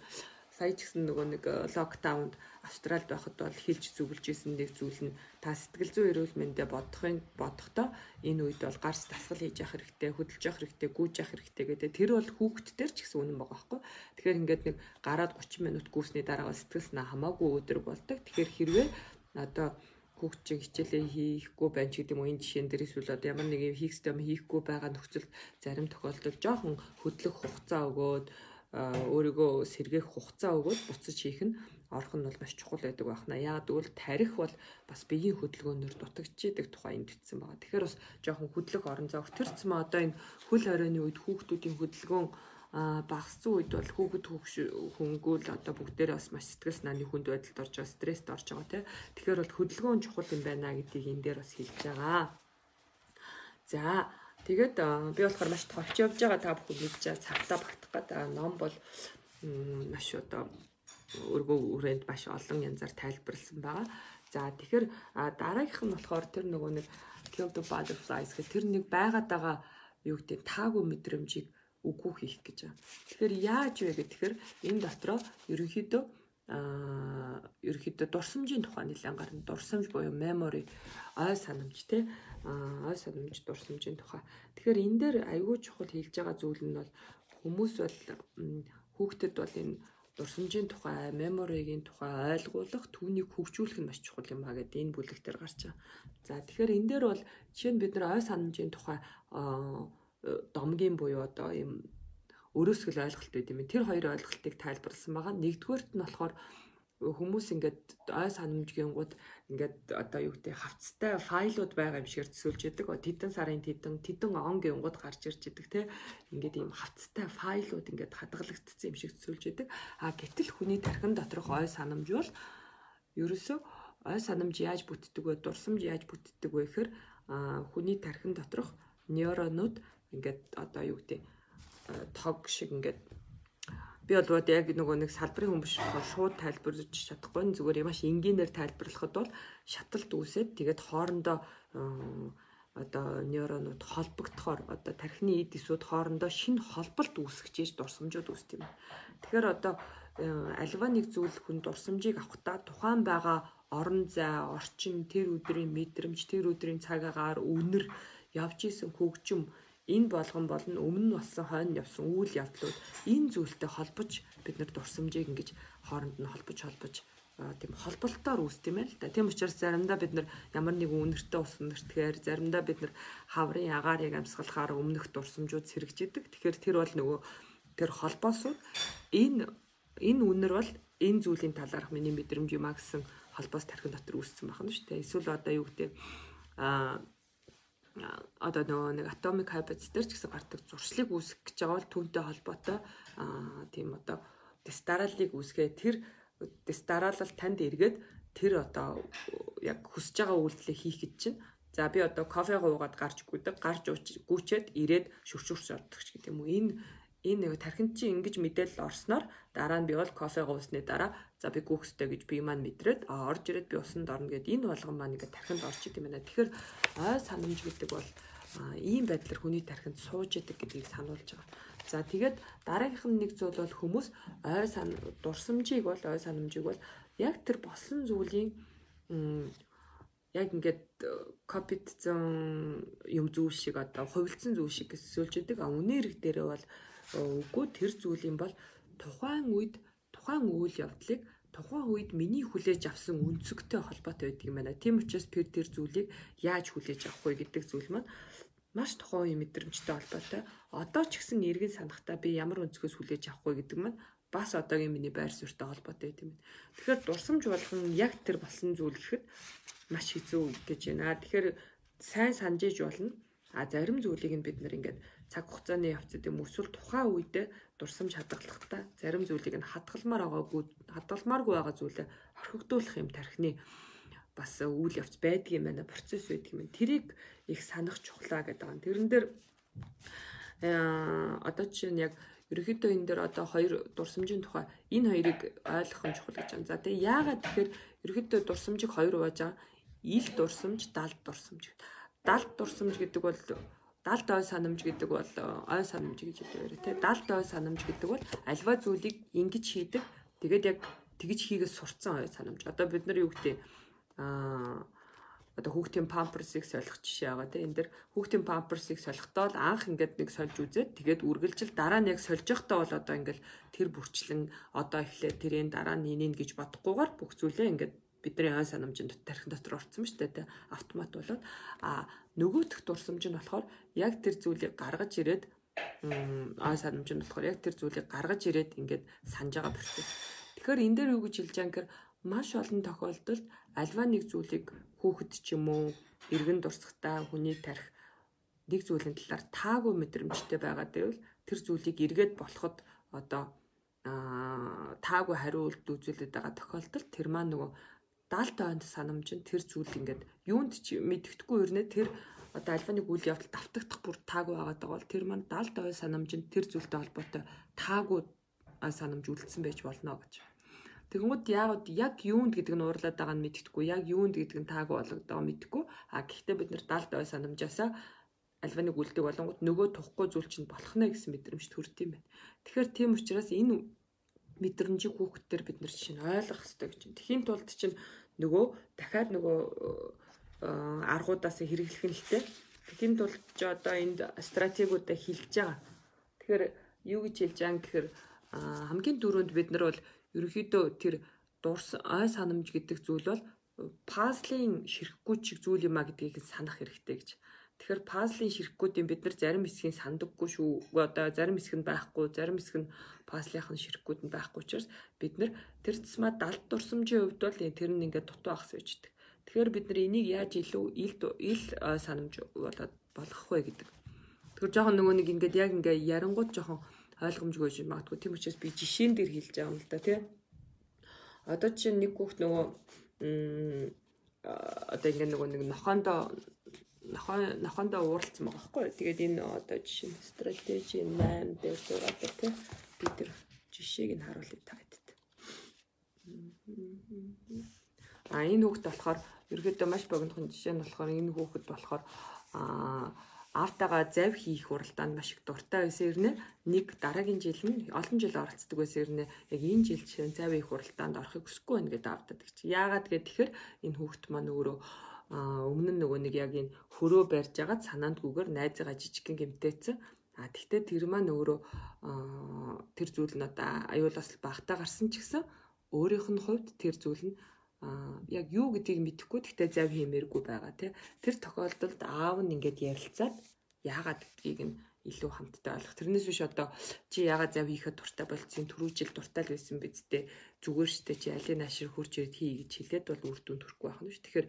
[0.59, 1.45] сая ч гэсэн нөгөө нэг
[1.79, 2.35] локдаунд
[2.67, 7.23] Австралид байхад бол хилж зүгэлж исэн нэг зүйл нь та сэтгэл зүйн эрүүл мэндэ бодохын
[7.39, 7.95] бодохдоо
[8.27, 11.91] энэ үед бол гарч дасгал хийж явах хэрэгтэй, хөдөлж явах хэрэгтэй, гүйж явах хэрэгтэй гэдэг.
[11.95, 13.81] Тэр бол хүүхдтэр ч гэсэн үнэн байгаа байхгүй.
[14.19, 18.19] Тэгэхээр ингээд нэг гараад 30 минут гүйсний дараа сэтгэл санаа хамаагүй өдрөг болдог.
[18.27, 18.87] Тэгэхээр хэрвээ
[19.39, 19.69] одоо
[20.19, 23.47] хүүхд чинь хичээлээ хийхгүй байна ч гэдэг юм уу энэ жишээн дээр эсвэл одоо ямар
[23.47, 25.31] нэг юм хийх юм хийхгүй байгаа нөхцөлд
[25.63, 28.27] зарим тохиолдолд жоохон хөдлөх хугацаа өгөөд
[28.73, 31.57] өөрийгөө сэргээх хугацаа өгөөд буцаж хийх нь
[31.89, 33.41] орох нь бол маш чухал байдаг байна.
[33.41, 34.53] Яагаад гэвэл тарих бол
[34.85, 37.57] бас биеийн хөдөлгөөнөөр дутагдчихэдэг тухай бичсэн байгаа.
[37.65, 40.19] Тэгэхээр бас жоохон хөдлөх орон зай өгтөрцөн одоо энэ
[40.53, 42.29] хөл хорионы үед хүүхдүүдийн хөдөлгөөн
[43.09, 44.25] багассан үед бол хүүхэд
[45.01, 48.85] хөнгөл одоо бүгдээрээ бас маш сэтгэл санааны хүнд байдалд орж байгаа стресст орж байгаа тийм.
[49.17, 52.23] Тэгэхээр бол хөдөлгөөн чухал юм байна гэдгийг энэ дээр бас хэлж байгаа.
[53.73, 54.13] За
[54.47, 54.77] Тэгээд
[55.17, 58.75] би болохоор маш товч явж байгаа та бүхэн мэдж байгаа цагтаа багтах гэдэг ном бол
[59.93, 60.43] маш одоо
[61.37, 63.87] өргөө үрээнд маш олон янзаар тайлбарлсан байгаа.
[64.33, 64.87] За тэгэхээр
[65.41, 66.87] дараагийнх нь болохоор тэр нөгөө нэг
[67.33, 69.57] Kill the Butterflies гэх тэр нэг байгаад байгаа
[70.05, 71.47] юу гэдэг таагүй мэдрэмжийг
[71.89, 72.81] үгүй хийх гэж байна.
[73.09, 74.35] Тэгэхээр яаж вэ гэхээр
[74.69, 75.19] энэ дотроо
[75.53, 76.03] ерөнхийдөө
[76.49, 79.47] аа ерөнхийдөө дурсамжийн тухай нэлээд гарна.
[79.49, 80.65] Дурсамж буюу memory,
[81.17, 82.03] ой санамж тий
[82.45, 84.23] ой санамж дурсамжийн тухай.
[84.55, 86.91] Тэгэхээр энэ дээр аягүй чухал хэлж байгаа зүйл нь бол
[87.43, 87.97] хүмүүс бол
[88.97, 89.75] хүүхдэд бол энэ
[90.19, 95.19] дурсамжийн тухай, меморигийн тухай ойлгуулах, түүнийг хөгжүүлэх нь маш чухал юм а гэдэг энэ бүлэг
[95.23, 95.79] дээр гарч байгаа.
[96.27, 97.23] За тэгэхээр энэ дээр бол
[97.55, 98.99] жишээ нь бид нар ой санамжийн тухай
[100.55, 101.73] домгийн буюу одоо ийм
[102.59, 103.63] өрөөсгөл ойлголт байт юм.
[103.71, 105.35] Тэр хоёр ойлголтыг тайлбарласан байгаа.
[105.39, 106.33] Нэгдүгээрт нь болохоор
[106.99, 109.13] хүмүүс ингээд ой санамжгийнгууд
[109.55, 112.91] ингээд одоо юу гэдэг хавцтай файлууд байгаа юм шиг төсөөлж яадаг.
[112.99, 115.81] Тэдэн сарын тэдэн тэдэн он гингууд гарч ирж идэг те.
[116.35, 119.67] Ингээд ийм хавцтай файлууд ингээд хадгалагдсан юм шиг төсөөлж яадаг.
[120.03, 122.31] А гэтэл хүний тархин доторх ой санамж бол
[123.15, 123.59] ерөөсөө
[124.11, 125.39] ой санамж яаж бүтдэг вэ?
[125.39, 126.91] Дурсамж яаж бүтдэг вэ гэхээр
[127.71, 128.75] хүний тархин доторх
[129.07, 129.79] нейронууд
[130.11, 131.23] ингээд одоо юу гэдэг
[132.13, 133.01] тог шиг ингээд
[134.09, 135.77] би бол яг нөгөө нэг салбарын хүн биш
[136.17, 139.31] шууд тайлбарлаж чадахгүй зүгээр маш энгийнээр тайлбарлахад бол
[139.69, 141.37] шаталт үүсээд тэгээд хоорондоо
[142.83, 148.67] одоо нейронууд холбогдохоор одоо тархины эд эсүүд хоорондоо шинэ холболт үүсгэж ийж дурсамжууд үүсдэг юм.
[149.21, 149.75] Тэгэхээр одоо
[150.63, 153.39] альва нэг зүйл хүн дурсамжийг авахдаа тухайн байгаа
[153.71, 157.85] орон зай, орчин, тэр өдрийн мэдрэмж, тэр өдрийн цаг агаар, үнэр
[158.33, 159.53] явж исэн хөгжим
[159.95, 162.77] энэ болгон болно өмнө нь болсон хойно явсан үйл явдлууд
[163.13, 164.11] энэ зүйлтэй холбож
[164.45, 165.49] бид нар дурсамжийг ингэж
[165.89, 166.95] хооронд нь холбож холбож
[167.39, 169.07] тийм холболтоор үүсдэг юм л да.
[169.15, 172.93] Тийм учраас заримдаа бид нар ямар нэг үнэртэй ус нэртгэхээр заримдаа бид нар
[173.31, 176.25] хаврын агаарыг амьсгалахаар өмнөх дурсамжууд сэргэж идэг.
[176.35, 177.19] Тэгэхээр тэр бол нөгөө
[177.79, 178.59] тэр холбоосууд
[179.15, 179.47] энэ
[180.03, 183.07] энэ үнэр бол энэ зүйлийн талаарх миний мэдрэмж юм а гэсэн
[183.39, 185.03] холбоос тархин дотор үүссэн байна шүү дээ.
[185.07, 185.91] Эсвэл одоо юу гэдэг
[186.59, 186.99] аа
[188.39, 192.25] одоо нөгөө нэг atomic habits дээр ч гэсэн гардаг зуршлыг үүсгэх гэж байгаа бол түүнтэй
[192.25, 192.79] холбоотой
[193.75, 194.19] тийм одоо
[194.69, 195.69] дистаралыг үүсгээ.
[195.75, 195.95] Тэр
[196.69, 197.97] дистаралал танд эргээд
[198.37, 199.03] тэр одоо
[199.65, 201.39] яг хүсэж байгаа үйлдэлээ хийх гэж чинь.
[201.75, 203.91] За би одоо кофе гуугаад гарч гүдэг гарч
[204.29, 206.51] гүчээд ирээд шүршүрш ордог ч гэдэг юм уу.
[206.51, 206.73] Энэ
[207.27, 211.11] энэ нэг тархинд чинь ингэж мэдээлэл орсноор дараа нь би бол кофе гоосны дараа
[211.43, 214.97] за би гүөхстэй гэж би маань мэдрээд орж ирээд би усанд орно гэд энэ болгон
[214.99, 216.23] маань ингээд тархинд орж идэм байна.
[216.23, 216.51] Тэгэхээр
[217.03, 218.09] ой санамж гэдэг бол
[218.79, 221.49] ийм байдлаар хүний тархинд сууж идэг гэдгийг сануулж байгаа.
[221.91, 222.37] За тэгээд
[222.69, 224.07] дараагийнх нь нэг зүйл бол хүмүүс
[224.45, 224.89] ой сан
[225.23, 226.81] дурсамжийг бол ой санамжийг бол
[227.19, 228.55] яг тэр болсон зүйлийн
[230.37, 230.83] яг ингээд
[231.49, 235.59] копидсон юм зүйл шиг одоо хувилцсан зүйл шиг гэсэлж идэг.
[235.61, 236.65] А үнэ хэрэг дээрээ бол
[237.17, 238.53] Үгүй тэр зүйл юм бол
[239.01, 239.75] тухайн үед
[240.13, 241.21] тухайн үйл явдлыг
[241.55, 244.77] тухайн үед миний хүлээж авсан өнцөгтэй холбоотой байдаг юм байна.
[244.77, 246.07] Тийм учраас тэр тэр зүйлийг
[246.45, 248.09] яаж хүлээж авах вэ гэдэг зүйл маань
[248.77, 250.43] маш тухайн үеийн мэдрэмжтэй холбоотой.
[250.71, 253.99] Одоо ч гэсэн эргэн санахтаа би ямар өнцгөөс хүлээж авах вэ гэдэг маань
[254.31, 256.37] бас одоогийн миний байр суурьтай холбоотой гэдэг юм.
[256.77, 259.25] Тэгэхээр дурсамж болгон яг тэр болсон зүйл гэхэд
[259.89, 261.17] маш хэцүү гэж байна.
[261.17, 261.47] Тэгэхээр
[261.99, 263.17] сайн санджиж болно.
[263.57, 264.99] А зарим зүйлийг нь бид нэр ингээд
[265.33, 267.47] цаг хугацааны явцад юм эсвэл тухайн үедээ
[267.79, 270.63] дурсамж хадгалахдаа зарим зүйлийг нь хадгалмаар байгаагүй
[270.95, 272.07] хадгалмааргүй байгаа зүйлээ
[272.41, 273.51] орхигдуулах юм тархины
[274.39, 276.69] бас үйл явц байдаг юм байна процесс байдаг юм.
[276.71, 277.07] Тэрийг
[277.51, 278.85] их санах чухлаа гэдэг байгаа.
[278.87, 279.27] Тэрэн дээр
[280.63, 282.15] э, одоо чинь яг
[282.55, 284.65] ерөөхдөө энэ дээр одоо хоёр дурсамжийн тухай
[284.95, 286.69] энэ хоёрыг ойлгох нь чухал гэж байна.
[286.71, 287.71] За тэгээ яагаад тэгэхээр
[288.07, 289.59] ерөөхдөө дурсамжийг хоёр хувааж байгаа
[290.17, 291.65] ил дурсамж, далд дурсамж.
[292.25, 293.39] Далд дурсамж гэдэг бол
[294.09, 295.33] далд ой санамж гэдэг бол
[295.69, 296.95] ой санамж гэж хэлдэг тий.
[296.97, 300.03] Далд ой санамж гэдэг бол альва зүйлийг ингэж хийдэг.
[300.41, 300.79] Тэгээд яг
[301.21, 302.65] тэгж хийгээд сурцсан ой санамж.
[302.65, 303.61] Одоо бид нар юу гэдэг
[304.17, 304.89] аа
[305.59, 310.15] одоо хүүхдийн памперсыг солих жишээ байгаа тийм энэ дэр хүүхдийн памперсыг солихдоо л анх ингээд
[310.15, 313.41] нэг сольж үзээд тэгээд үргэлжил дараа нь яг сольж явахдаа бол одоо ингээд
[313.75, 314.43] тэр бүрчлэн
[314.81, 317.95] одоо эхлээ тэрийн дараа нь инийн гэж бодохгүйгээр бүх зүйлээ ингээд
[318.29, 320.43] бидний ой санамжинд тархин дотор орцсон ба штэ тэ
[320.77, 321.41] автомат болоод
[321.81, 322.05] а
[322.37, 323.65] нөгөөх дурсамж нь болохоор
[323.97, 325.43] яг тэр зүйлийг гаргаж ирээд
[326.69, 330.11] ой санамж нь болохоор яг тэр зүйлийг гаргаж ирээд ингээд санаж байгаа процесс.
[330.57, 331.89] Тэгэхээр энэ дээр юу гэж хэлж байгаа юм
[332.33, 333.45] маш олон тохиолдолд
[333.83, 334.67] альва нэг зүйлийг
[335.01, 335.87] хүүхэд ч юм уу
[336.35, 337.89] эргэн дурсахтаа хүнийг тарих
[338.71, 342.77] нэг зүйлийн талаар таагүй мэдрэмжтэй байгаа гэвэл тэр зүйлийг эргээд болоход
[343.19, 343.43] одоо
[345.07, 347.71] таагүй хариулт үзүүлээд байгаа тохиолдолд тэр маань нөгөө
[348.33, 350.23] даалт ойнд санамж нь тэр зүйл ингээд
[350.53, 352.09] юунд ч мэддэхгүй өрнө тэр
[352.57, 355.95] одоо альва нэг үйл явдал давтагдах бүр таагүй байгаа даа бол тэр маань даалт ой
[356.03, 357.43] санамж нь тэр зүйлтэй холбоотой
[357.83, 358.21] таагүй
[358.99, 360.35] санамж үлдсэн байж болно гэж.
[361.09, 364.97] Тэгэнгүүт яагаад яг юунд гэдэг нь уурлаад байгаа нь мэддэхгүй, яг юунд гэдэг нь таагүй
[365.01, 365.83] болгодоо мэддэхгүй.
[366.13, 367.89] А гэхдээ бид нар далд ой санамжаасаа
[368.61, 372.29] альва нэг үлдэг болонгууд нөгөө тухгүй зүйл чинь болох нэ гэсэн мэдрэмж төрд юм байна.
[372.65, 373.89] Тэгэхээр тийм учраас энэ
[374.63, 377.03] мэдрэмжийг хүүхдтэр бид нар чинь ойлгох хэрэгтэй гэж.
[377.19, 377.97] Тэхийн тулд чинь
[378.43, 378.65] нөгөө
[378.99, 379.59] дахиад нөгөө
[380.63, 380.69] э,
[381.15, 382.43] аргуудаас хэрэглэх нь л тэ.
[382.89, 385.79] Тэхийн тулд ч одоо энд стратегиудаа хилж байгаа.
[386.39, 386.65] Тэгэхээр
[387.15, 388.07] юу гэж хэлж байгаа юм гэхээр
[388.89, 390.01] хамгийн дөрөнд бид нар бол
[390.37, 391.15] ерөнхийдөө тэр
[391.63, 393.43] дурс ой санамж гэдэг зүйл бол
[394.09, 397.31] пазлын ширхгүү чиг зүйл юм а гэдгийг санах хэрэгтэй гэж.
[397.79, 400.99] Тэгэхээр пазлын ширхгүүдийн бид нар зарим хэсгийг сандаггүй шүү.
[400.99, 402.91] Одоо зарим хэсэг нь байхгүй, зарим хэсэг нь
[403.31, 404.87] пазлынх нь ширхгүүд нь байхгүй учраас
[405.21, 405.51] бид нар
[405.85, 409.13] тэр тусмаа далд дурсамжийн хувьд бол тэр нь ингээд дутуу ахс байждаг.
[409.47, 411.65] Тэгэхээр бид нар энийг яаж илүү ил ил
[412.05, 413.89] санамж болоод болгох вэ гэдэг.
[414.59, 416.83] Тэгэхээр жоохон нөгөө нэг ингээд яг ингээд ярангууд жоохон
[417.23, 420.19] ойлгомжгүй шин магадгүй тийм учраас би жишээн дээр хэлж байгаа юм л да тий.
[421.47, 422.65] Одоо чинь нэг хүүхд нөгөө
[424.95, 426.31] одоо ингээд нөгөө нэг нохоондоо
[427.15, 428.85] нохоо нохоондоо ууралцсан байгаа байхгүй.
[428.99, 432.53] Тэгээд энэ одоо жишээ стратеги 8 дээр зураад тий.
[432.99, 433.29] Би тэр
[433.75, 435.07] жишээг нь харуулъя та хэдэд.
[438.35, 439.19] А энэ хүүхд болохоор
[439.55, 442.03] ерөөдөө маш богинохон жишээ нь болохоор энэ хүүхэд болохоор
[442.59, 443.09] аа
[443.63, 446.35] аавтайгаа зав хийх уралдаанд маш их дуртай байсан хэрнээ
[446.73, 450.69] нэг дараагийн жил нь олон жил оролцдог байсан хэрнээ яг энэ жил чинь зав хийх
[450.75, 452.57] уралдаанд орохыг хүсэхгүй байна гэдэг аавтад гэж.
[452.81, 453.51] Яагаад гэвэл тэгэхэр
[453.87, 454.77] энэ хүүхэд маань өөрөө
[455.31, 459.97] өмнө нь нөгөө нэг яг энэ хөрөө барьж агаад санаандгүйгээр найзгаа жижигхэн гэмтээсэн.
[460.41, 461.59] А тэгтээ тэр маань өөрөө
[462.97, 465.43] тэр зүйл нь одоо аюулаас багтаа гарсан ч гэсэн
[465.93, 467.37] өөрийнх нь хувьд тэр зүйл нь
[468.39, 470.91] яг юу гэдгийг мэдэхгүй гэхдээ зав хиймээргүй байгаа тий.
[471.23, 473.37] Тэр тохиолдолд аав нь ингээд ярилцаад
[473.85, 474.75] яагаад гэдгийг нь
[475.11, 475.99] илүү хамттай ойлгох.
[475.99, 476.67] Тэрнээс биш одоо
[477.13, 480.29] чи яагаад зав хийхэд дуртай болсон түрүү жил дуртай л байсан биз дээ.
[480.63, 484.01] Зүгээр штэ чи алийг ашир хурж ирээд хий гэж хэлээд бол үр дүн төрөхгүй байх
[484.05, 484.19] нь ш.
[484.25, 484.49] Тэгэхээр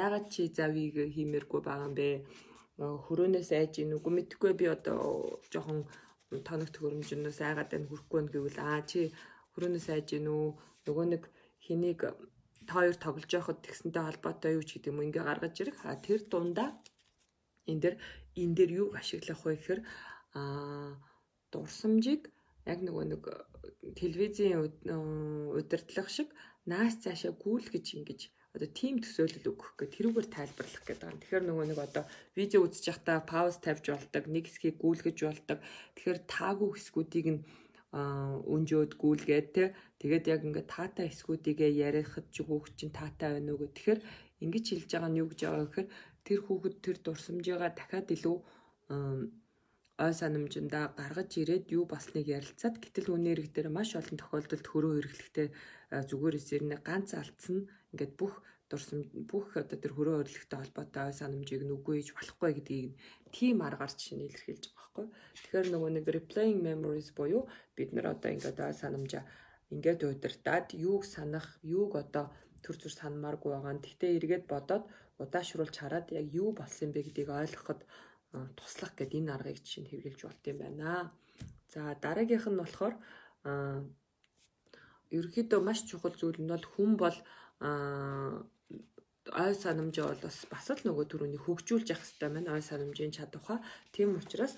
[0.00, 2.08] яагаад чи завыг хиймээргүй байгаа юм бэ?
[2.80, 4.98] Хөрөөнөөс айж ийн үгүй мэдхгүй би одоо
[5.52, 5.84] жоохон
[6.48, 9.00] тоног төгөрөмжнөөс айгаад байна хүрхгүй нь гэвэл аа чи
[9.52, 10.46] хөрөөнөөс айж ийн үү?
[10.86, 11.22] Нөгөө нэг
[11.66, 12.00] хэнийг
[12.66, 15.78] та хоёр тоглож байхад тэгсэнтэй холбоотой юу ч гэдэг юм ингээ гаргаж ирэх.
[15.84, 16.70] А тэр дундаа
[17.70, 17.94] энэ дэр
[18.36, 19.80] энэ дэр юу ашиглах вэ гэхээр
[20.38, 20.40] а
[21.52, 22.30] дурсамжийг
[22.66, 23.22] яг нөгөө нэг
[23.98, 24.58] телевизийн
[25.58, 26.28] удирдлага шиг
[26.70, 28.20] наас цаашаа гүйлгэж ингэж
[28.54, 31.18] одоо тим төсөөлөл өгөх гэх тэрүүгээр тайлбарлах гэдэг юм.
[31.22, 32.04] Тэгэхээр нөгөө нэг одоо
[32.34, 35.58] видео үзэж байхдаа пауз тавьж болдог, нэг хэсгийг гүйлгэж болдог.
[35.94, 37.40] Тэгэхээр таагүй хэсгүүдийг нь
[37.90, 39.64] өнжөөд гүйлгээд те
[39.98, 44.00] тэгээд яг ингээд таатай эсгүүдийгээ ярихад ч хүүхд чинь таатай байна уу гэх тэгэхээр
[44.46, 45.88] ингэж хэлж байгаа нь юу гэж байгаа гэхээр
[46.26, 48.36] тэр хүүхэд тэр дурсамжигаа дахиад илүү
[50.04, 54.92] ой санамжиндаа гаргаж ирээд юу басныг ярилцаад гэтэл үнээр их дээр маш олон тохиолдолд хөрөө
[54.96, 55.48] хэрэглэхтэй
[56.08, 57.58] зүгээр эсэрнэ ганц алдсан
[57.92, 58.34] ингээд бүх
[58.70, 59.00] дурсам
[59.30, 62.92] бүх одоо тэр хөрөө өрлөгтэй холбоотой ой санамжийг нүггүй хийж болохгүй гэдгийг
[63.34, 65.06] тийм аргаар жишээ нь илэрхийлж байгаа байхгүй.
[65.36, 67.42] Тэгэхээр нөгөө нэг replaying memories буюу
[67.76, 69.24] бид нар одоо ингээд ой санамжаа
[69.74, 72.26] ингээд удирдаад юуг санах, юуг одоо
[72.62, 73.84] төр зүр санамааргүй байгаа.
[73.84, 74.84] Тэгтээ эргээд бодоод
[75.22, 77.80] удаашруулж хараад яг юу болсон бэ гэдгийг ойлгоход
[78.58, 81.12] туслах гэдэг энэ аргыг жишээ нь хэрэгжилж болт юм байна.
[81.72, 82.94] За дараагийнх нь болохоор
[85.10, 87.16] ерөөхдөө маш чухал зүйл нь бол хүн бол
[89.42, 92.54] ой санамжаа бол бас бас л нөгөө төрөний хөгжүүлж явах хэрэгтэй байна.
[92.56, 93.58] Ой санамжийн чадвараа.
[93.94, 94.54] Тийм учраас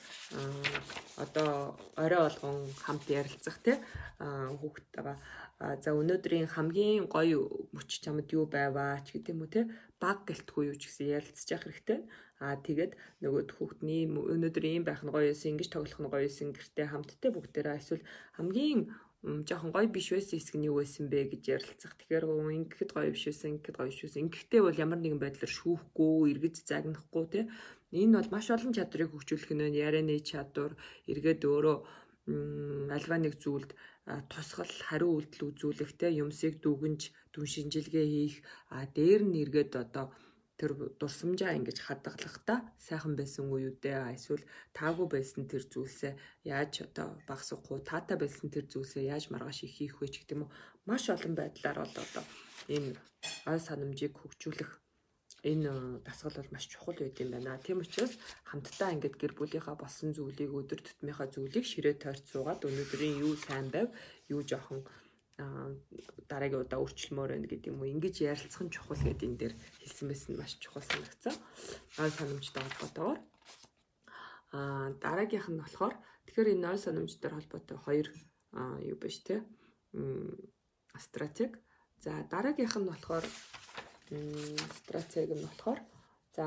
[1.25, 3.73] одоо орой болгон хамт ярилцах те
[4.21, 5.17] хүүхэд байгаа.
[5.63, 7.47] За өнөөдрийн хамгийн гоё
[7.77, 9.71] мөч чамд юу байваа ч гэдэг юм уу те
[10.03, 12.01] баг гэлтгүй юу ч гэсэн ярилцж явах хэрэгтэй.
[12.43, 12.93] Аа тэгээд
[13.23, 17.31] нөгөө хүүхдний өнөөдөр ийм байх нь гоё юмсэн, ингэж тоглох нь гоё юмсэн гэртээ хамтдаа
[17.31, 18.03] бүгдээрээ эсвэл
[18.35, 18.81] хамгийн
[19.23, 21.95] жоохон гоё биш байсан хэсэг нь юу байсан бэ гэж ярилцах.
[21.95, 22.27] Тэгэхээр
[22.59, 24.23] ингэхэд гоё биш байсан, ингэхэд гоё биш байсан.
[24.27, 27.45] Ингэхдээ бол ямар нэгэн байдлаар шүүхгүй, эргэж загнахгүй тий.
[27.95, 30.75] Энэ бол маш олон чадрыг хөгжүүлэх нь ярианы чадвар,
[31.07, 31.77] эргээд өөрөө
[32.97, 33.71] альва нэг зүйлд
[34.33, 38.37] тусгал хариу үйлдэл үзүүлэх те юмсыг дүгнж дүн шинжилгээ хийх
[38.77, 40.07] а дээр нь эргээд одоо
[40.59, 44.15] тэр дурсамжаа ингэж хадгалахдаа сайхан байсан уу юу дээ?
[44.19, 44.45] Эсвэл
[44.79, 46.13] таагүй байсан тэр зүйлсээ
[46.55, 50.43] яаж одоо багсахгүй таатай байсан тэр зүйлсээ яаж маргааш их хийх вэ ч гэдэг юм
[50.45, 50.55] уу?
[50.87, 52.25] Маш олон байдлаар бол одоо
[52.75, 52.95] энэ
[53.51, 54.71] ой санамжийг хөгжүүлэх
[55.43, 57.59] энэ дасгал бол маш чухал байд юм байна.
[57.59, 58.15] Тийм учраас
[58.47, 63.67] хамтдаа ингээд гэр бүлийнхаа болсон зүйлийг өдөр тутмынхаа зүйлийг ширээ тойрч суугаад өнөөдрийн юу сайн
[63.75, 63.91] байв,
[64.31, 64.87] юу жоохон
[66.31, 70.07] дараагийн удаа өөрчлөмөр байна гэдэг юм уу ингэж ярилцах нь чухал гэдэг энэ дээр хэлсэн
[70.09, 71.35] байсан маш чухал санагцсан.
[71.99, 73.19] Ой санамжтай холбоотойгоор
[74.55, 75.95] аа дараагийнх нь болохоор
[76.27, 78.07] тэгэхээр энэ ой санамжтай холбоотой хоёр
[78.91, 79.43] юу биш те
[81.01, 81.59] стратеги.
[82.05, 83.25] За дараагийнх нь болохоор
[84.79, 85.81] стратеги нь болохоор
[86.37, 86.47] за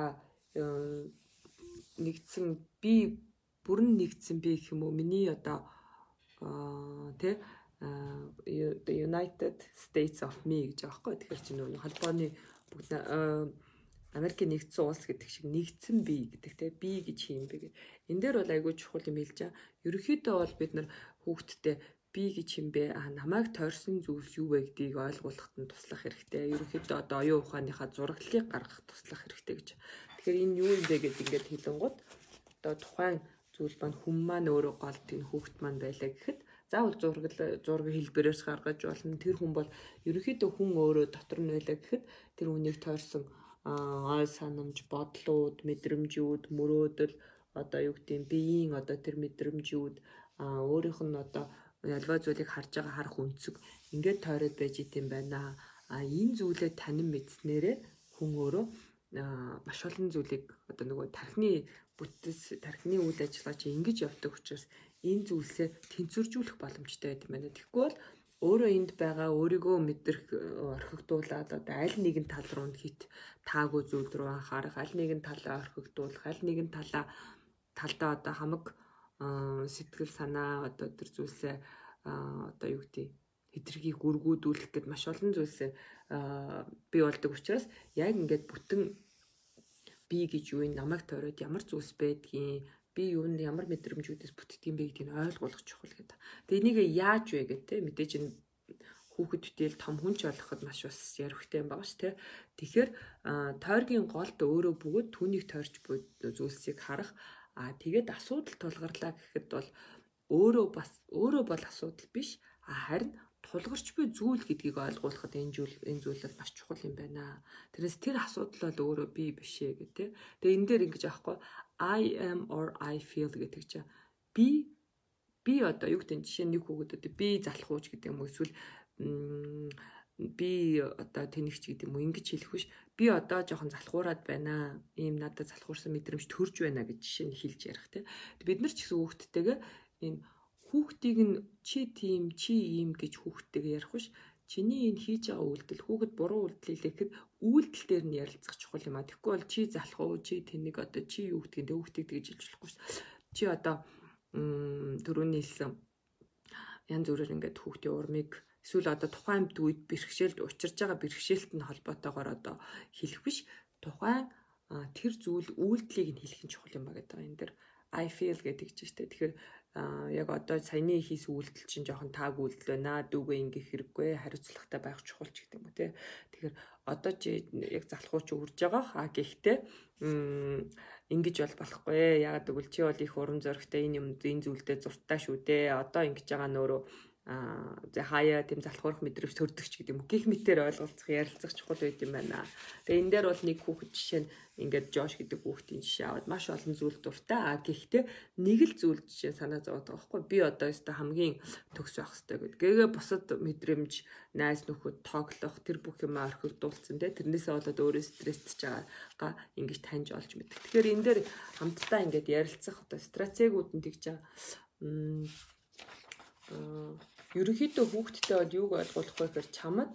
[1.98, 2.46] нэгдсэн
[2.82, 2.96] би
[3.66, 5.66] бүрэн нэгдсэн би гэх юм уу миний одоо
[7.20, 7.42] тэ
[9.10, 11.16] United States of Me гэж байхгүй.
[11.20, 12.28] Тэгэхээр чинь нөгөө холбооны
[12.72, 12.92] бүгд
[14.16, 17.74] Америкийн нэгдсэн улс гэдэг шиг нэгдсэн бие гэдэг те би гэж юм бэ гэдэг.
[18.10, 19.60] Энэ дээр бол айгүй чухал юм хэлж байгаа.
[19.84, 20.88] Ерөнхийдөө бол бид нар
[21.28, 21.76] хүүхдтэй
[22.16, 22.84] би гэж юм бэ?
[22.96, 26.56] А намайг тойрсон зүйлс юу вэ гэдгийг ойлгуулахад нь туслах хэрэгтэй.
[26.56, 29.70] Ерөнхийдөө одоо оюун ухааныхаа зураглалыг гаргах туслах хэрэгтэй гэж.
[30.16, 31.98] Тэгэхээр энэ юу юм бэ гэдээ ингээд хэлэнгууд
[32.56, 33.18] одоо тухайн
[33.56, 36.40] зүйл маань хүм маань өөрөө гол тийм хүүхд маань байлаа гэхэд
[36.72, 37.26] заавал зураг
[37.66, 39.22] зураг хэлбэрээс гаргаж болно.
[39.24, 39.70] Тэр хүн бол
[40.08, 42.04] ерөнхийдөө хүн өөрөө дотор нь байлаа гэхэд
[42.38, 43.24] тэр үнийг тойрсон
[44.16, 47.14] ой санамж, бодлууд, мэдрэмжүүд, мөрөөдөл
[47.62, 49.96] одоо юу гэдэг биеийн одоо тэр мэдрэмжүүд
[50.72, 51.46] өөрийнх нь одоо
[51.94, 53.56] альва зүйлийг харж байгаа харах үнцэг
[53.94, 55.40] ингээд тойроод байж идэм байна.
[55.94, 57.76] А энэ зүйлээ танин мэдснээрээ
[58.16, 58.66] хүн өөрөө
[59.68, 61.52] маш олон зүйлийг одоо нөгөө тархины
[61.98, 64.66] бүтэц тархины үйл ажиллагаа чи ингэж явдаг учраас
[65.10, 67.56] энэ зүйлсээ тэнцвэржүүлэх боломжтой байт юм байна.
[67.56, 67.98] Тэгэхгүй бол
[68.48, 70.26] өөрөө энд байгаа өөрийгөө мэдрэх
[70.76, 73.08] орхигдуулаад одоо аль нэгэн тал руу хит
[73.50, 77.06] таагүй зүйл рүү анхаарах, аль нэгэн талаа орхигдуулах, аль нэгэн талаа
[77.80, 78.66] талдаа одоо хамаг
[79.20, 81.56] сэтгэл санаа одоо тэр зүйлсээ
[82.04, 83.08] одоо юу гэдэг
[83.56, 85.72] хитрхийг үргүүдүүлэх гэд маш олон зүйлсээ
[86.92, 88.82] бий болдог учраас яг ингээд бүтэн
[90.10, 94.76] би гэж юу юм намайг тойроод ямар зүйлс байдгийг би юунд ямар мэдрэмжүүдээс бүтдэг юм
[94.80, 96.18] бэ гэдгийг ойлгох чухал гэдэг.
[96.48, 98.32] Тэгээ энийг яаж вэ гэх те мэдээж энэ
[99.16, 102.10] хүүхэд бүтээл том хүн ч олоход маш бас ярихтэй юм байгаа ш те.
[102.60, 102.90] Тэгэхээр
[103.64, 107.12] тойргийн голд өөрөө бөгөөд түүнийг тойрч буй зүйлсийг харах
[107.60, 109.70] а тэгээд асуудал тулгарлаа гэхэд бол
[110.40, 112.30] өөрөө бас өөрөө бол асуудал биш
[112.68, 113.12] а харин
[113.46, 117.46] тулгарч буй зүйл гэдгийг ойлгуулахад энэ зүйл энэ зүйл маш чухал юм байна.
[117.74, 120.10] Тэрээс тэр асуудал бол өөрөө би биш ээ гэх тээ.
[120.42, 121.38] Тэгээ энэ дээр ингэж аахгүй
[121.78, 123.88] I am or I feel гэдэг чинь
[124.34, 124.48] би
[125.46, 128.54] би одоо юу гэдэг жишээ нэг хүүхэд одоо би залхууч гэдэг юм уу эсвэл
[130.40, 132.66] би одоо тэнэгч гэдэг юм уу ингэж хэлэх биш
[132.98, 134.56] би одоо жоохон залхуураад байна
[135.04, 138.00] ийм надад залхуурсан мэдрэмж төрж байна гэж жишээ нь хэлж ярих те
[138.48, 139.58] бид нар ч гэсэн хүүхдтэйгээ
[140.06, 140.20] энэ
[140.68, 141.36] хүүхдийг нь
[141.68, 144.08] чи тийм чи ийм гэж хүүхдтэйгээ ярих биш
[144.52, 147.10] чиний энэ хийж байгаа үйлдэл хүүхэд буруу үйлдэл хийлэхэд
[147.50, 149.08] үйлдэл дээр нь ярилцах чухал юм а.
[149.08, 152.70] Тэгэхгүй бол чи залах уу, чи тэнийг одоо чи юу гэдгийг хүүхдийг тэгж хэлж болохгүй
[152.70, 152.82] шүү.
[153.36, 153.76] Чи одоо
[155.06, 155.72] төрөний хэлсэн
[156.94, 158.32] янз бүрээр ингээд хүүхдийн урмыг
[158.66, 162.56] эсвэл одоо тухайн үед бэрхшээлд учирж байгаа бэрхшээлт нь холбоотойгоор одоо
[162.98, 163.38] хэлэх биш
[163.84, 164.26] тухайн
[164.98, 167.52] тэр зүйл үйлдэлийг нь хэлэх нь чухал юм ба гэдэг энэ дэр
[167.96, 169.12] I feel гэдэг чинь шүү дээ.
[169.12, 169.34] Тэгэхээр
[170.20, 173.08] яг одоо саяны хийс үйлдэл чинь жоохон тааг үйлдэл байна.
[173.08, 175.96] Дүүгээ ингэх хэрэггүй, хариуцлагатай байх чухал ч гэдэг юм те.
[176.32, 176.56] Тэгэхээр
[176.92, 178.84] одоо чи яг залхуу чи үрж байгаа.
[179.00, 179.58] А гэхдээ
[181.12, 182.24] ингэж бол болохгүй.
[182.28, 185.72] Ягаад гэвэл чи бол их уран зоригтой энэ юм энэ зүйлдээ зуртаа шүү дээ.
[185.72, 186.82] Одоо ингэж байгаа нөөрөө
[187.26, 190.06] аа хаяа тийм залхуурах мэдрэмж төрдөг ч гэдэг юм.
[190.06, 192.46] Гих мэтээр ойлголцох, ярилцах чухал байд юм байна.
[192.86, 194.30] Тэгээ энэ дээр бол нэг хүүхэд жишээ нь
[194.62, 197.42] ингээд Жош гэдэг хүүхдийн жишээ аваад маш олон зүйл дуртай.
[197.42, 198.06] А гэхдээ
[198.46, 200.22] нэг л зүйл жишээ санаа зовоод байгаа байхгүй.
[200.30, 201.42] Би одоо өстө хамгийн
[201.74, 202.62] төгс байх хэрэгтэй гэдэг.
[202.62, 203.94] Гээгээ бусад мэдрэмж,
[204.38, 207.10] найз нөхөд тоглох, тэр бүх юм орхигдуулсан те.
[207.10, 210.62] Тэрнээсээ болоод өөрөө стрессж байгаагаа ингэж таньж олж мэддэг.
[210.62, 211.20] Тэгэхээр энэ дээр
[211.58, 214.22] хамтдаа ингээд ярилцах одоо стратегиуд нь тэгж байгаа
[217.40, 219.92] ерөнхийдөө хүүхдтэй бол юуг ойлгуулах вэ гэхээр чамд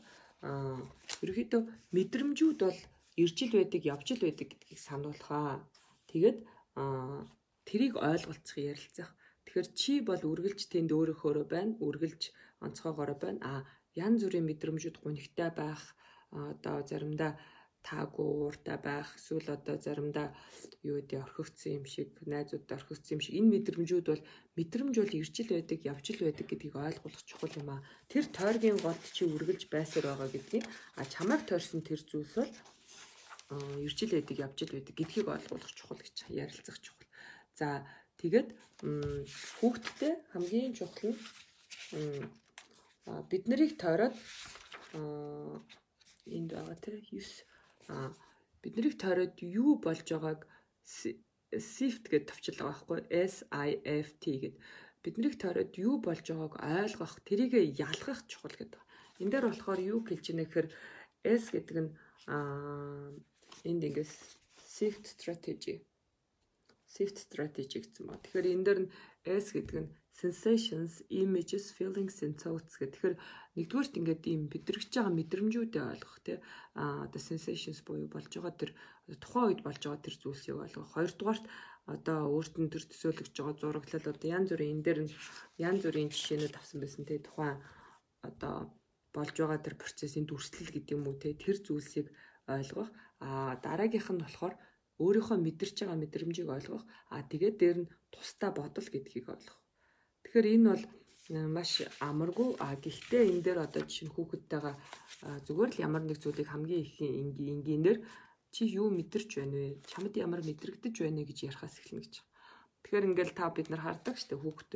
[1.24, 1.62] ерөнхийдөө
[1.97, 2.78] мэдрэмжүүд бол
[3.22, 5.64] иржил байдаг, явжил байдаг гэдгийг сануулхаа.
[6.11, 6.38] Тэгээд
[6.80, 7.28] аа
[7.68, 9.11] тэрийг ойлголцох ярилцах.
[9.45, 12.22] Тэгэхээр чи бол үргэлж тэнд өөрийнхөөрөө байна, үргэлж
[12.64, 13.41] онцгойгоороо байна.
[13.51, 13.61] Аа
[13.97, 15.82] янз бүрийн мэдрэмжүүд гунигтай байх
[16.30, 17.32] одоо заримдаа
[17.89, 20.28] таагүй ууртай байх эсвэл одоо заримдаа
[20.85, 23.35] юу гэдэг орхигдсон юм шиг найзуудтай орхигдсон юм шиг.
[23.39, 24.22] Энэ мэдрэмжүүд бол
[24.57, 27.85] мэдрэмж бол иржил байдаг явжил байдаг гэдгийг ойлгох чухал юм аа.
[28.12, 30.64] Тэр тойргийн голд чи үргэлж байсаар байгаа гэдгийг
[31.01, 32.53] а чамайг тойрсон тэр зүйлс бол
[33.87, 37.09] иржил байдаг явжил байдаг гэдгийг ойлгох чухал гэж ярилцах чухал.
[37.59, 37.89] За
[38.20, 38.49] тэгээд
[39.59, 41.18] хүүхдтэй хамгийн чухал нь
[43.31, 44.14] бид нарыг тойроод
[46.37, 47.49] энд байгаа тэр 9 а
[48.62, 50.47] биднийг тойроод юу болж байгааг
[50.84, 54.57] SIFT гэж товчл байгаа байхгүй S I F T гэд
[55.03, 58.80] биднийг тойроод юу болж байгааг ойлгох тэрийг ялгах чухал гэдэг.
[59.20, 60.68] Энд дээр болохоор юу хэлж ийнэ гэхээр
[61.24, 61.91] S гэдэг нь
[63.68, 64.14] энд ингээс
[64.57, 65.74] SIFT strategy
[66.86, 68.20] SIFT strategy гэсэн ба.
[68.20, 68.93] Тэгэхээр энэ дээр нь
[69.24, 72.92] S гэдэг нь sensations, images, feelings and thoughts гэх.
[72.92, 73.16] Тэгэхээр
[73.56, 76.38] нэгдүгээрт ингээд ийм бидрэгж байгаа мэдрэмжүүдээ ойлгох тий.
[76.76, 78.70] А одоо sensations буюу болж байгаа тэр
[79.16, 80.92] тухайн үед болж байгаа тэр зүйлсийг ойлгох.
[80.92, 81.44] Хоёрдугаарт
[81.94, 85.12] одоо өөрт нь тэр төсөөлөгж байгаа зураглал одоо янз бүрийн энэ дээр нь
[85.68, 87.18] янз бүрийн жишээнүүд авсан байсан тий.
[87.24, 87.56] Тухайн
[88.28, 88.54] одоо
[89.16, 91.32] болж байгаа тэр процессын дүрслэл гэдэг юм уу тий.
[91.34, 92.06] Тэр зүйлсийг
[92.56, 92.90] ойлгох.
[93.24, 94.54] А дараагийнх нь болохоор
[95.00, 96.84] өөрийнхөө мэдэрч байгаа мэдрэмжийг ойлгох.
[97.14, 99.59] А тэгээд дээр нь тусдаа бодол гэдгийг ойлгох.
[100.31, 100.85] Тэгэхээр энэ бол
[101.51, 104.74] маш амаргүй а гэхдээ энэ дээр одоо жишээ нь хүүхэдтэйгээ
[105.43, 107.99] зүгээр л ямар нэг зүйлийг хамгийн их энгийнээр
[108.55, 109.83] чи юу мэдэрч байна вэ?
[109.91, 112.14] Чамд ямар мэдрэгдэж байна гэж ярихаас эхэлнэ гэж.
[112.78, 114.70] Тэгэхээр ингээл та бид нар хардаг штэ хүүхэд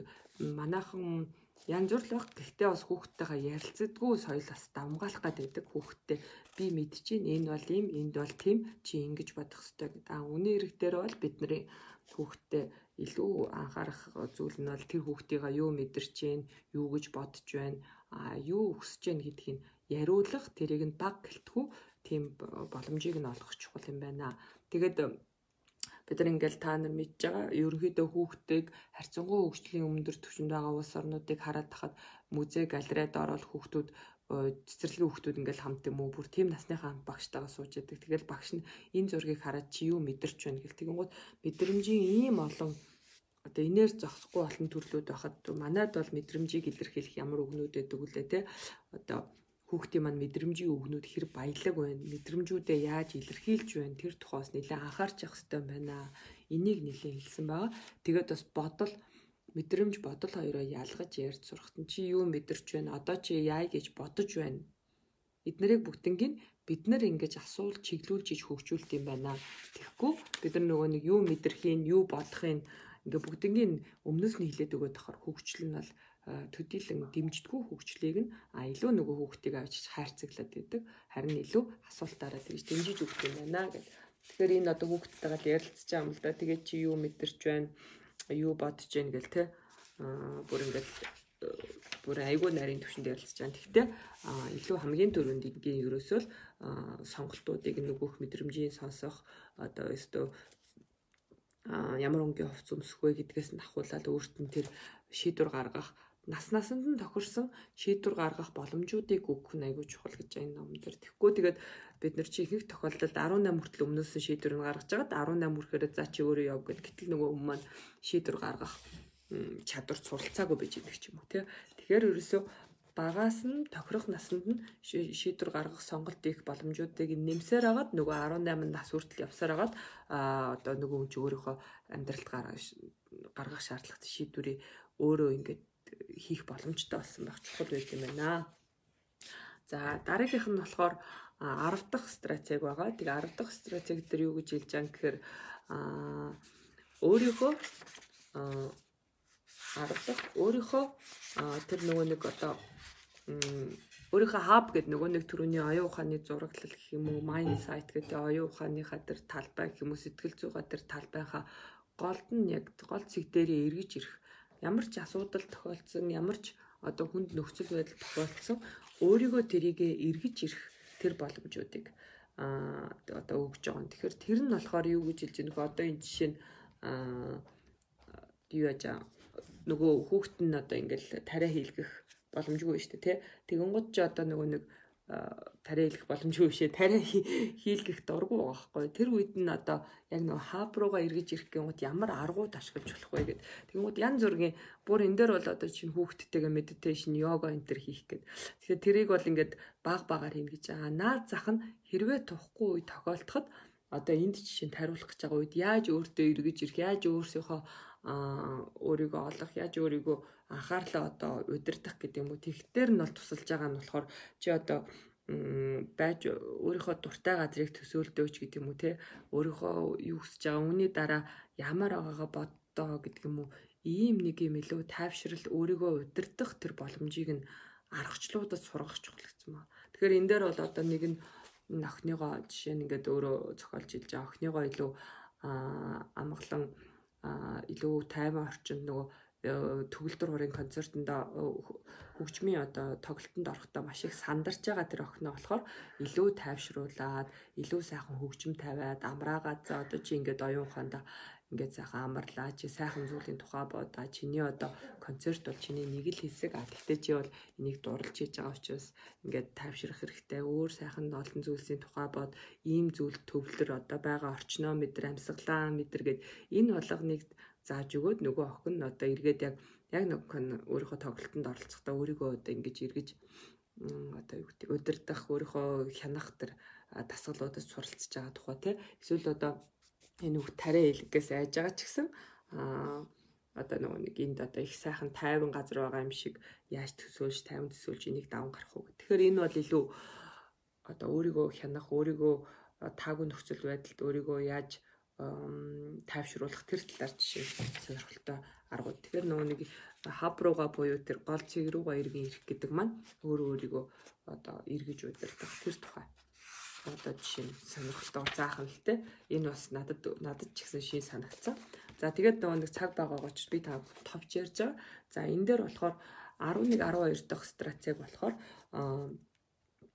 [0.58, 1.30] манайхан
[1.70, 2.34] янз бүр л баг.
[2.34, 6.18] Гэхдээ бас хүүхдтэйгээ ярилцдаггүй соёл бас давмгаалах гад байдаг хүүхдтэй.
[6.58, 10.10] Би мэдчихээн энэ бол юм, энд бол тийм чи ингэж бодох хэрэгтэй гэдэг.
[10.10, 11.62] А үний хэрэг дээр бол бидний
[12.10, 12.64] хүүхдтэй
[13.02, 14.00] илүү анхаарах
[14.36, 16.44] зүйл нь бол тэр хүүхдийгээ юу мэдэрч байна,
[16.78, 17.78] юу гэж бодож байна,
[18.14, 18.20] а
[18.54, 19.58] юу хүсэж байна гэдгийг
[20.00, 21.64] яриулах, тэрийг нь баг гэлтгүү
[22.06, 22.22] тийм
[22.72, 24.38] боломжийг нь олгох чухал юм байна.
[24.70, 24.96] Тэгээд
[26.06, 28.66] бид нар ингээл та нар мэдж байгаа ерөнхийдөө хүүхдийг
[28.96, 31.94] харьцангуй хөгжлийн өмнөдөр түвшинд байгаа улс орнуудыг хараад тахад
[32.36, 33.88] музей галерейд ороод хүүхдүүд
[34.30, 36.10] цэцэрлэгийн хүүхдүүд ингээл хамт юм уу?
[36.14, 38.00] Бүр тийм насныхаа багштайгаа сууж яадаг.
[38.00, 38.66] Тэгэл багш нь
[38.96, 41.10] энэ зургийг хараад чи юу мэдэрч байна гэл тэгэнгүүт
[41.44, 42.72] мэдрэмжийн ийм олон
[43.44, 48.38] одоо инээр зогсохгүй олон төрлүүд байхад манайд бол мэдрэмжийг илэрхийлэх ямар үгнүүд байдаг үлээ те?
[48.96, 49.28] Одоо
[49.68, 52.08] хүүхдийн маань мэдрэмжийн үгнүүд хэр баялаг байна?
[52.12, 54.00] Мэдрэмжүүдээ яаж илэрхийлж байна?
[54.00, 55.96] Тэр тухайс нэлээд анхаарч явах хэрэгтэй байна.
[56.48, 57.70] Энийг нэлээд хэлсэн байгаа.
[58.04, 58.92] Тэгээд бас бодол
[59.56, 64.30] мэдрэмж бодол хоёроо ялгаж ярьж сурахт чи юу мэдэрч байна одоо чи яа гэж бодож
[64.42, 64.60] байна
[65.48, 66.20] эднэрийг бүгднийг
[66.68, 69.32] бид нар ингэж асуул чиглүүлж иж хөгжүүлт юм байна
[69.76, 72.60] тэгэхгүй бид нар нөгөө нэг юу мэдэрхийн юу бодохын
[73.04, 73.70] ингээ бүгднийг
[74.08, 75.90] өмнөөс нь хилээд өгöd тахаар хөгжил нь бол
[76.24, 80.82] төдийлөн дэмждэггүй хөгжлийг нь а илүү нөгөө хүүхдийг авч хайрцаглаад байдаг.
[81.12, 83.84] Харин илүү асуултаараа тэгж дэмжиж өгөх юм байна гэж.
[84.24, 86.30] Тэгэхээр энэ одоо хүүхдтэйгээ ярилцж байгаа юм л да.
[86.40, 87.68] Тэгээд чи юу мэдэрч байна?
[88.32, 89.42] Юу бодож байна гэл те.
[90.48, 90.88] Бүр ингээд
[92.04, 93.52] бүр айгүй нарийн төвшөнд ярилцж байгаа.
[93.52, 93.86] Гэхдээ
[94.58, 96.28] илүү хамгийн түрүүнд ингийн ерөөсөө л
[97.04, 99.24] сонголтуудыг нөгөөх мэдрэмжийн сонсох
[99.60, 100.32] одоо өстө
[102.06, 104.66] ямар өнгийн хувц өмсөх вэ гэдгээс нь ахуулаад өөрт нь тэр
[105.12, 105.88] шийдвэр гаргах
[106.26, 110.96] нас насанд нь тохирсон шийдвэр гаргах боломжуудыг өгөх нь айгүй чухал гэж энэ ном дээр.
[110.96, 111.58] Тэгэхгүй тэгээд
[112.00, 115.84] бид нар чи ихэнх тохиолдолд 18 хүртэл өмнөөс нь шийдвэр нь гаргаж байгаад 18 хүрэхээр
[115.92, 117.64] за чи өөрөө яв гэд гэтэл нөгөө өмнө маань
[118.08, 118.74] шийдвэр гаргах
[119.68, 121.44] чадвар суралцаагүй байж идэг ч юм уу тий.
[121.76, 122.42] Тэгэхээр ерөөсөө
[122.94, 124.62] багаас нь тохирох насанд нь
[125.18, 129.72] шийдвэр гаргах сонголт их боломжуудыг нэмсээр агаад нөгөө 18 нас хүртэл явсаар агаад
[130.54, 131.56] одоо нөгөө хүн чи өөрийнхөө
[131.94, 132.28] амьдралд
[133.34, 134.58] гаргах шаардлагатай шийдвэрийг
[135.02, 135.60] өөрөө ингээд
[136.16, 138.46] хийх боломжтой болсон байх чухал байт юм байна.
[139.70, 140.94] За дараагийнх нь болохоор
[141.40, 142.90] 10 дахь стратеги байгаа.
[142.92, 145.16] Тэгээ 10 дахь стратеги дээр юу гэж хэлж байгаа гэхээр
[147.08, 147.52] өөрийнхөө
[149.74, 150.84] харлах өөрийнхөө
[151.68, 152.54] тэр нөгөө нэг одоо
[154.14, 158.14] өөрийнхөө хаб гэдэг нөгөө нэг төрөний оюун ухааны зураглал гэх юм уу mind sight гэдэг
[158.14, 161.42] оюун ухааныхаа тэр талбай гэх юм уу сэтгэл зүйн тэр талбайхаа
[161.98, 164.14] голд нь яг гол зэг дээрээ эргэж ирэх
[164.62, 168.58] ямар ч асуудал тохиолдсон ямар ч одоо хүнд нөхцөл байдал тохиолдсон
[169.02, 170.62] өөрийгөө тэрийгэ эргэж ирэх
[171.00, 171.90] тэр боломжуудыг
[172.36, 173.90] а одоо өгж байгаа.
[173.90, 176.36] Тэгэхээр тэр нь болохоор юу гэж хэлж нөхө одоо энэ жишээ нь
[178.58, 178.82] юу яаж
[179.70, 181.90] нөгөө хүүхэд нь одоо ингээл тариа хийлгэх
[182.34, 183.16] боломжгүй шүү дээ тий.
[183.48, 184.62] Тэгэн гот ч одоо нөгөө нэг
[185.04, 188.88] тариа хийх боломжгүй бишээ тариа хийлгэх дурггүй байгаа байхгүй.
[188.96, 193.12] Тэр үед нь одоо яг нэг хаб руугаа эргэж ирэх гэмэд ямар аргууд ашиглаж болох
[193.12, 193.40] вэ гэд.
[193.68, 194.56] Тэгмүүд янз бүрийн
[194.88, 198.24] бүр энэ дээр бол одоо чинь хүүхдтэйгээ медитейшн йога энэ төр хийх гэд.
[198.64, 199.52] Тэгэхээр тэрийг бол ингээд
[199.84, 200.92] баг багаар хийнэ гэж байгаа.
[200.96, 201.60] Наад зах нь
[201.92, 203.46] хэрвээ тухгүй үе тохиолдоход
[203.92, 207.60] одоо энд жишээ нь тариулах гэж байгаа үед яаж өөртөө эргэж ирэх яаж өөрсөөхөө
[208.04, 210.16] өөрийгөө олох яаж өөрийгөө
[210.52, 212.44] анхаарлаа одоо удирдах гэдэг юм уу?
[212.44, 214.06] Тэгтэр нь бол тусалж байгаа нь болохоор
[214.40, 214.78] чи одоо
[215.98, 219.00] байж өөрийнхөө дуртай газрыг төсөөлдөөч гэдэг юм уу те?
[219.32, 221.22] Өөрийнхөө юу хүсэж байгаа үүний дараа
[221.56, 223.48] ямар байгаагаа боддоо гэдэг юм уу?
[223.88, 227.46] Ийм нэг юм илүү тайвшрал өөрийгөө удирдах тэр боломжийг нь
[227.88, 229.64] аргачлуудад сургах чухал гэсэн маа.
[229.92, 231.18] Тэгэхээр энэ дээр бол одоо нэг нь
[231.88, 234.90] охиныгоо жишээ нь ингээд өөрөө зохиолж илж байгаа охиныгоо илүү
[236.20, 236.64] амгалан
[237.72, 239.52] илүү тайван орчинд нөгөө э,
[239.92, 241.18] төгөлдөр хурын концертонд э,
[242.18, 245.62] хөгжмийн одоо тоглолтод орохдоо маш их сандарч байгаа тэр охиноо болохоор
[246.04, 247.28] илүү тайвшруулад
[247.62, 251.00] илүү сайхан хөгжим тавиад амраагаад за одоо чи ингээд оюун ухаанда
[251.54, 254.70] ингээд сайхан амарлаа чи сайхан зүйлийн тухай бодаа чиний одоо
[255.06, 258.86] концерт бол чиний нэг л хэсэг а тэгтээ чи бол энийг дурлж хийж байгаа учраас
[259.24, 260.42] ингээд тайвшрах хэрэгтэй.
[260.42, 262.32] Өөр сайхан олон зүйлсийн тухай бод
[262.74, 264.34] ийм зүйл төвлөр одоо байгаа.
[264.36, 266.20] Орчноо мэдэр амьсгалаа мэдэр гэд.
[266.58, 267.22] Энэ болгоныг
[267.68, 269.54] зааж өгөөд нөгөө охин нь одоо эргээд яг
[269.94, 270.22] яг нэг
[270.72, 273.08] өөрийнхөө тоглолтод оролцохдоо өөрийгөө одоо ингэж эргэж
[274.20, 276.50] одоо юу гэдэг удирдах өөрийнхөө хянах тэр
[277.10, 279.52] дасгалуудад суралцж байгаа тухай тий эсвэл одоо
[280.22, 282.06] энэ үг тариа хэлгээс айж байгаа ч гэсэн
[282.54, 283.02] аа
[283.54, 286.34] одоо нөгөө нэг энд одоо их сайхан тайван газар байгаа юм шиг
[286.74, 288.90] яаж төсөөлж тайван төсөөлж энийг даван гарах уу.
[288.98, 289.84] Тэгэхээр энэ бол илүү
[290.90, 292.34] одоо өөрийгөө хянах, өөрийгөө
[292.98, 294.70] таагүй нөхцөл байдалд өөрийгөө яаж
[296.10, 297.46] тайвшруулах тэр талаар жишээ
[297.86, 298.38] сонирхолтой
[298.74, 298.98] аргууд.
[299.06, 299.60] Тэгэхээр нөгөө нэг
[300.18, 303.84] хаб руугаа буюу тэр гол цэг руугаа эргэн ирэх гэдэг маань өөрөө өөрийгөө
[304.34, 306.06] одоо эргэж удирдах тэр тухай
[306.84, 309.00] одоо жишээ нь сонирхолтой заахан л те
[309.32, 311.56] энэ бас надад надад ч гэсэн шин санагцсан.
[312.00, 314.76] За тэгээд нөгөө нэг цаг байгаагаа ч би та товч ярьж байгаа.
[315.14, 315.96] За энэ дээр болохоор
[316.38, 318.34] 11 12 дахь стратеги болохоор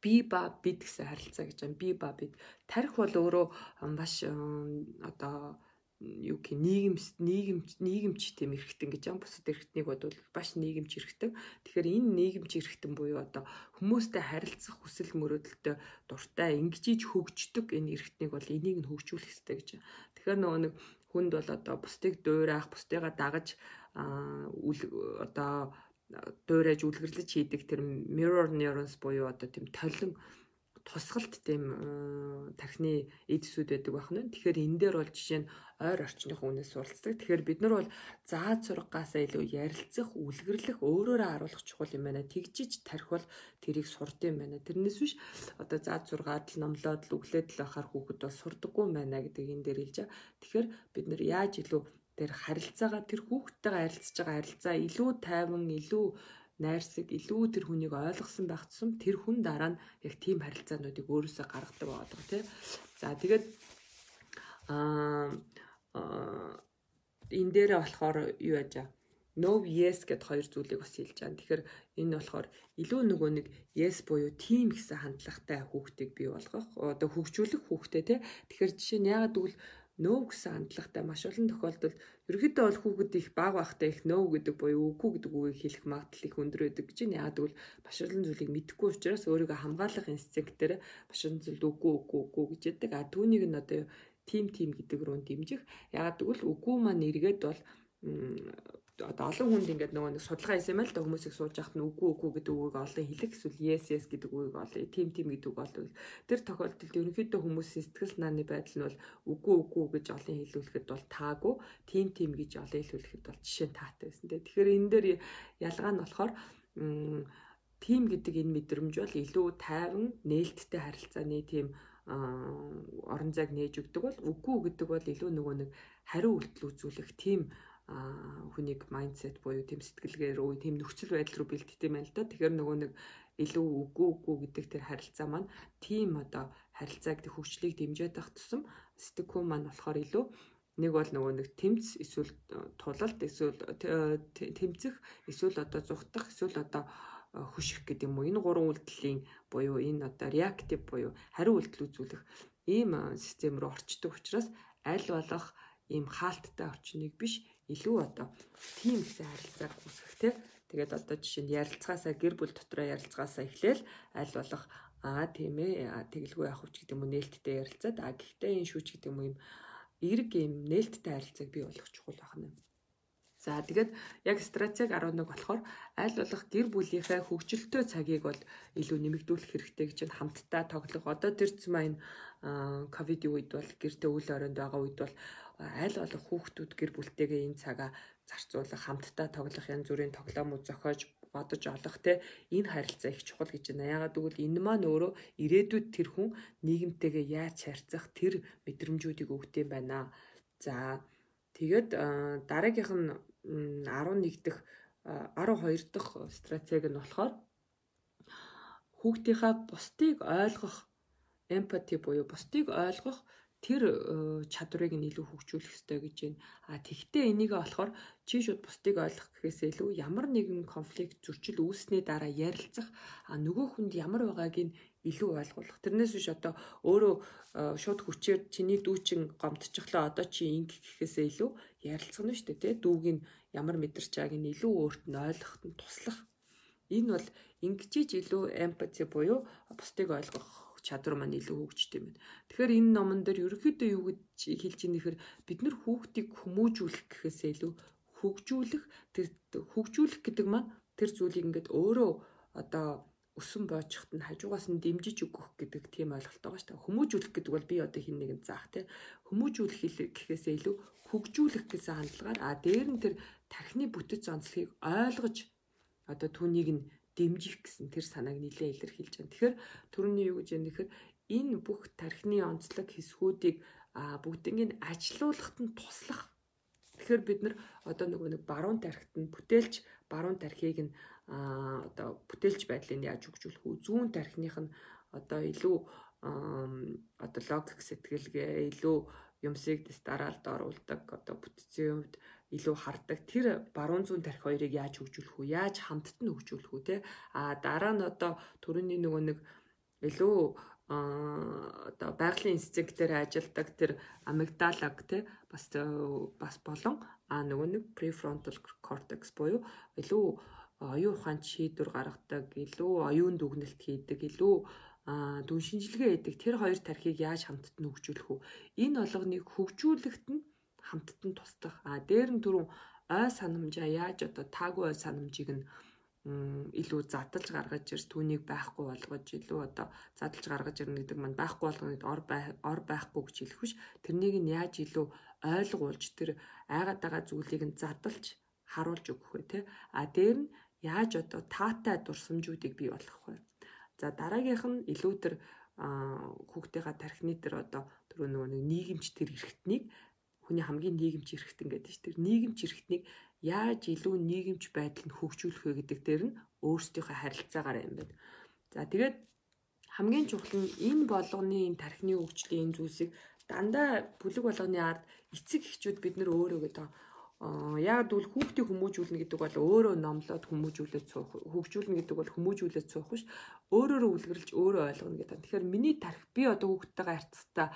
[0.01, 1.77] би ба бид гэсэн харилцаа гэж байна.
[1.77, 2.33] Би ба бид.
[2.65, 3.45] Тарих бол өөрөө
[3.93, 5.59] маш одоо
[5.99, 11.35] юу гэх нийгэмс нийгэмч нийгэмч тийм эрхтэн гэж юм бусад эрхтнийг бодвол баш нийгэмч эрхтэн.
[11.67, 13.43] Тэгэхээр энэ нийгэмч эрхтэн буюу одоо
[13.75, 15.75] хүмүүстэй харилцах хүсэл мөрөөдөлтөй
[16.07, 19.69] дуртай ингэжиж хөгждөг энэ эрхтнийг бол энийг нь хөгжүүлэх хэрэгтэй гэж.
[20.15, 20.73] Тэгэхээр нөгөө нэг
[21.11, 23.59] хүнд бол одоо бусдыг дуурайх, бусдыгаа дагаж
[23.91, 25.75] одоо
[26.47, 30.15] дуурайж үлгэрлэж хийдэг тэр mirror neurons буюу одоо тийм толин
[30.89, 31.63] тусгалт тийм
[32.57, 34.25] тархины эдсүүд байдаг байна.
[34.33, 37.13] Тэгэхээр энэ дээр бол жишээ нь ойр орчных үнээс суралцдаг.
[37.21, 37.89] Тэгэхээр бид нар бол
[38.25, 42.25] зааж сургаасаа илүү ярилцах, үлгэрлэх, өөрөөрөө харуулах чухал юм байна.
[42.25, 43.25] Тэгжиж тархивал
[43.61, 44.57] тэрийг сурд юм байна.
[44.65, 45.13] Тэрнээс биш
[45.61, 49.45] одоо зааж сургаад л номлоод л өглөөд л ахаар хүүхэд бол сурдаггүй юм байна гэдэг
[49.45, 50.15] энэ дээр хэлж байгаа.
[50.41, 51.81] Тэгэхээр бид нар яаж илүү
[52.19, 56.05] тэр харилцаагаа тэр хүүхдтэйгээ харилцаж байгаа харилцаа илүү тайван, илүү
[56.63, 61.45] найрсаг илүү тэр хүнийг ойлгосон байх тусам тэр хүн дараа нь яг тийм харилцаануудыг өөрөөсөө
[61.47, 62.45] гаргадаг байгаа тийм.
[62.99, 63.43] За тэгээд
[64.73, 65.31] аа
[67.39, 68.87] энэ дээрээ болохоор юу яаж аа
[69.39, 71.39] no yes гэд хоёр зүйлийг бас хэлж байгаа.
[71.39, 71.63] Тэгэхээр
[72.01, 72.47] энэ болохоор
[72.81, 73.45] илүү нөгөө нэг
[73.81, 78.15] yes буюу team гэсэн хандлагатай хүүхдийг бий болгох, одоо хөгжүүлэх хүүхдэд те.
[78.49, 79.57] Тэгэхээр жишээ нь ягаад гэвэл
[79.99, 81.95] нөө гэсэн хандлагатай маш олон тохиолдолд
[82.29, 86.27] ерөөхдөө бол хүүхэд их баг байхтай их нөө гэдэг буюу үгүй гэдэг үгийг хэлэх магадлал
[86.29, 87.19] их өндөр байдаг гэж байна.
[87.19, 90.73] Яг тэгвэл маш олон зүйлийг мэдэхгүй учраас өөрийгөө хамгаалах инстинктээр
[91.09, 92.91] маш олон зүйлд үгүй үгүй үгүй гэж яддаг.
[92.95, 93.81] А түүнийг нь одоо
[94.29, 95.61] тим тим гэдэг рүү дэмжих.
[95.91, 97.59] Яг тэгвэл үгүй маань эргээд бол
[99.05, 101.85] одоо олон хүнд ингээд нөгөө нэг судалгаа хийсэн юм л да хүмүүсийг сууж яхад нь
[101.87, 105.49] үгүй үгүй гэдэг үгийг олон хэлэх эсвэл yes yes гэдэг үгийг олон тим тим гэдэг
[105.51, 105.87] үг олон
[106.27, 108.97] тэр тохиолдолд ерөнхийдөө хүмүүсийн сэтгэл санааны байдал нь бол
[109.31, 111.53] үгүй үгүй гэж олон хэлүүлэхэд бол таагүй.
[111.89, 115.07] Тим тим гэж олон хэлүүлэхэд бол жишээ таатай байсан тийм тэгэхээр энэ дээр
[115.67, 116.31] ялгаа нь болохоор
[117.79, 121.67] тим гэдэг энэ мэдрэмж бол илүү тайван нээлттэй харилцааны тийм
[123.13, 125.69] орон зайг нээж өгдөг бол үгүй гэдэг бол илүү нөгөө нэг
[126.11, 127.41] хариу үйлдэл үзүүлэх тийм
[128.53, 132.29] хүнийг майндсет буюу тэм сэтгэлгээр үе тэм нөхцөл байдал руу бэлддэг юм байна л да.
[132.29, 132.91] Тэгэхээр нөгөө нэг
[133.43, 138.61] илүү үгүй үгүй гэдэг тэр харилцаа маань тийм одоо харилцааг хөгжлийг дэмжиж байх тусам
[138.99, 140.25] сэтгхүүн маань болохоор илүү
[140.79, 142.31] нэг бол нөгөө нэг тэмц эсвэл
[142.79, 143.59] тулалт эсвэл
[144.59, 144.95] тэмцэх
[145.31, 146.83] эсвэл одоо зүхтах эсвэл одоо
[147.31, 149.19] хөших гэдэг юм уу энэ гурван үйлдэлийн
[149.51, 152.21] буюу энэ одоо реактив буюу хариу үйлдэл үзүүлэх
[152.75, 154.47] ийм систем рүү орчдөг учраас
[154.83, 155.53] аль болох
[155.93, 157.33] ийм хаалттай орчныг биш
[157.73, 158.27] илүү одоо
[158.81, 160.29] тийм гэсэн харилцааг үүсгэх те.
[160.69, 163.81] Тэгээд одоо жишээ нь ярилцгаасаа гэр бүл дотроо ярилцгаасаа эхлээл
[164.19, 164.63] аль болох
[165.01, 168.87] аа тийм ээ тэгэлгүй явах хүч гэдэг юм уу нээлттэй ярилцаад а гэхдээ энэ шүүч
[168.93, 169.35] гэдэг юм юм
[170.11, 172.53] эрг юм нээлттэй харилцааг бий болгох чухал байна.
[173.39, 173.95] За тэгээд
[174.27, 175.61] яг стратеги 11 болохоор
[175.95, 178.39] аль болох гэр бүлийнхээ хөгжилтөө цагийг бол
[178.75, 181.07] илүү нэмэгдүүлэх хэрэгтэй гэж нь хамтдаа тоглох.
[181.07, 181.95] Одоо тэр зам маань
[182.91, 185.13] ковидын үед бол гэртээ үйл оронд байгаа үед бол
[185.59, 187.91] аль болох хүүхдүүд гэр бүлтэйгээ энэ цагаа
[188.29, 191.01] зарцуулах, хамтдаа тоглох янз бүрийн тоглоомууд зохиож
[191.33, 192.21] бодож олох те
[192.55, 193.93] энэ харилцаа их чухал гэж байна.
[193.95, 195.11] Ягаад гэвэл энэ маань өөрөө
[195.43, 196.29] ирээдүйд тэр хүн
[196.65, 198.33] нийгэмтэйгээ яаж харьцах тэр
[198.65, 199.99] мэдрэмжүүдийг өгдөг юм байна.
[200.63, 201.03] За
[201.57, 201.89] тэгээд
[202.49, 203.11] дараагийнх нь
[203.83, 204.57] 11 дэх
[205.03, 207.33] 12 дахь стратеги нь болохоор
[208.99, 210.75] хүүхдийнхаа бусдыг ойлгох
[211.57, 213.19] эмпати буюу бусдыг ойлгох
[213.59, 213.91] тэр э,
[214.47, 216.39] чадварыг нь илүү хөгжүүлэх ёстой гэж байна.
[216.71, 217.91] А тэгвэл энийг болохоор
[218.23, 222.87] чи шууд бусдыг ойлгох гэхээс илүү ямар нэгэн конфликт зөрчил үүснээ дараа ярилцах
[223.27, 225.77] а нөгөө хүнд ямар байгааг нь илүү ойлгуулах.
[225.83, 226.53] Тэрнээс биш одоо
[226.87, 231.49] өөрөө э, шууд хүчээр чиний дүүчин гомдчихлоо одоо чи инг гэхээсээ илүү
[231.83, 233.25] ярилцах нь шүү дээ тий дүүг нь
[233.59, 236.19] ямар мэдэрч байгааг нь илүү өөрт нь ойлгоход нь туслах.
[236.95, 237.27] Энэ бол
[237.67, 239.39] ингэжиж илүү эмпати буюу
[239.77, 242.21] бусдыг ойлгох чадвар маань илүү хөгждөг юм байна.
[242.49, 245.15] Тэгэхээр энэ номон дээр ерөөхдөө юу гэж хэлж ийм нэхэр
[245.47, 247.71] бид нар хүүхдийг хүмүүжүүлэх гэхээсээ илүү
[248.19, 248.83] хөгжүүлэх
[249.15, 249.27] тэр
[249.73, 250.69] хөгжүүлэх гэдэг маань
[250.99, 252.11] тэр зүйлийг ингээд өөрөө
[252.61, 252.87] одоо
[253.39, 256.83] өсөн боожхот нь хажуугаас нь дэмжиж өгөх гэдэг тийм ойлголт байгаа шүү дээ.
[256.85, 258.83] Хүмүүжүүлэх гэдэг бол би одоо хин нэгэн заах тий.
[259.27, 260.75] Хүмүүжүүлэх гэхээсээ илүү
[261.09, 263.13] хөгжүүлэх гэсэн хандлагаар а дээр нь тэр
[263.47, 265.37] тархины бүтэц онцлогийг ойлгож
[266.11, 266.83] одоо түүнийг нь
[267.19, 269.31] дэмжих гэсэн тэр санааг нэлээд илэрхийлж байна.
[269.35, 269.55] Тэгэхээр
[269.91, 270.87] төрөний юу гэж юм нэхэр
[271.27, 273.57] энэ бүх тархины онцлог хэсгүүдийг
[274.23, 276.31] бүгднийг ажилуулахад нь туслах.
[276.97, 280.95] Тэгэхээр бид нар одоо нөгөө нэг баруун тархит нь бүтээлч баруун тархийг нь
[281.29, 283.83] одоо бүтээлч байдлыг яаж хөгжүүлэх үү?
[283.85, 284.73] Зүүн тархиных нь
[285.11, 285.77] одоо илүү
[286.21, 288.97] одоо логик сэтгэлгээ илүү
[289.47, 292.15] юмсыг дэс дараалд оруулдаг одоо бүтцийн хувьд
[292.55, 293.19] илүү хардаг.
[293.29, 293.45] Тэр
[293.75, 295.51] баруун зүүн тарих хоёрыг яаж хөгжүүлэх үү?
[295.53, 296.95] Яаж хамтд нь хөгжүүлэх үү те?
[297.37, 298.31] А дараа нь одоо
[298.63, 299.37] төрөний нөгөө нэг
[300.09, 300.37] илүү
[300.89, 303.91] одоо байгалийн инстинктээр ажилдаг тэр
[304.25, 305.17] амигдалаг те
[305.51, 305.69] бас
[306.41, 306.95] бас болон
[307.29, 309.61] а нөгөө нэг prefrontal cortex буюу
[310.01, 310.25] илүү
[310.79, 314.55] оюун ухаанд шийдвэр гаргадаг, илүү оюун дүгнэлт хийдэг, илүү
[315.47, 318.39] дүн шинжилгээ хийдэг тэр хоёр тархийг яаж хамтд нь хөгжүүлэх үү?
[318.83, 320.41] Энэ болгоныг хөгжүүлэхэд нь
[320.87, 321.75] хамтд нь туслах.
[321.89, 322.67] А дээр нь түрүүн
[323.19, 325.63] ой санамжаа яаж одоо таагүй ой санамжийг нь
[326.81, 329.87] илүү задалж гаргаж ирс түүнийг байхгүй болгож илүү одоо
[330.19, 332.21] задалж гаргаж ирнэ гэдэг маань байхгүй болгоныг ор
[332.71, 333.73] ор байхгүй гэж хэлэх биш
[334.03, 335.07] тэрнийг нь яаж илүү
[335.55, 336.29] ойлгуулж тэр
[336.77, 338.25] айгаад байгаа зүйлийг нь задалж
[338.73, 339.59] харуулж өгөх вэ те
[339.99, 340.51] а дээр нь
[340.81, 343.35] яаж одоо таатай дурсамжуудыг бий болгох вэ?
[343.99, 345.33] За дараагийнх нь илүү тэр
[345.79, 349.83] хүүхдийнхаа тархины тэр одоо тэр нөгөө нэг нийгэмч тэр эрхтнийг
[350.49, 353.03] хүний хамгийн нийгэмч эрхтэн гэдэг чинь тэр нийгэмч эрхтнийг
[353.45, 358.13] яаж илүү нийгэмч байдал нь хөгжүүлэх вэ гэдэг дээр нь өөрсдийнхөө харилцаагаар юм байна.
[358.73, 359.15] За тэгээд
[359.95, 363.09] хамгийн чухал нь энэ болгоны энэ тархины хөгжлийн энэ зүйлсийг
[363.49, 363.89] дандаа
[364.19, 365.03] бүлэг болгоны ард
[365.35, 366.87] эцэг эхчүүд бид нар өөрөө гэдэг
[367.39, 373.07] яг бол хүүхдийг хүмүүжүүлнэ гэдэг бол өөрөө номлоод хүмүүжүүлээд суух хөгжүүлнэ гэдэг бол хүмүүжүүлээд суух
[373.07, 373.23] биш
[373.71, 375.39] өөрөөрөө үлгэрлж өөрөө ойлгоно гэдэг.
[375.39, 377.67] Тэгэхээр миний тарих би одоо хүүхдтэйгээ харьцахтаа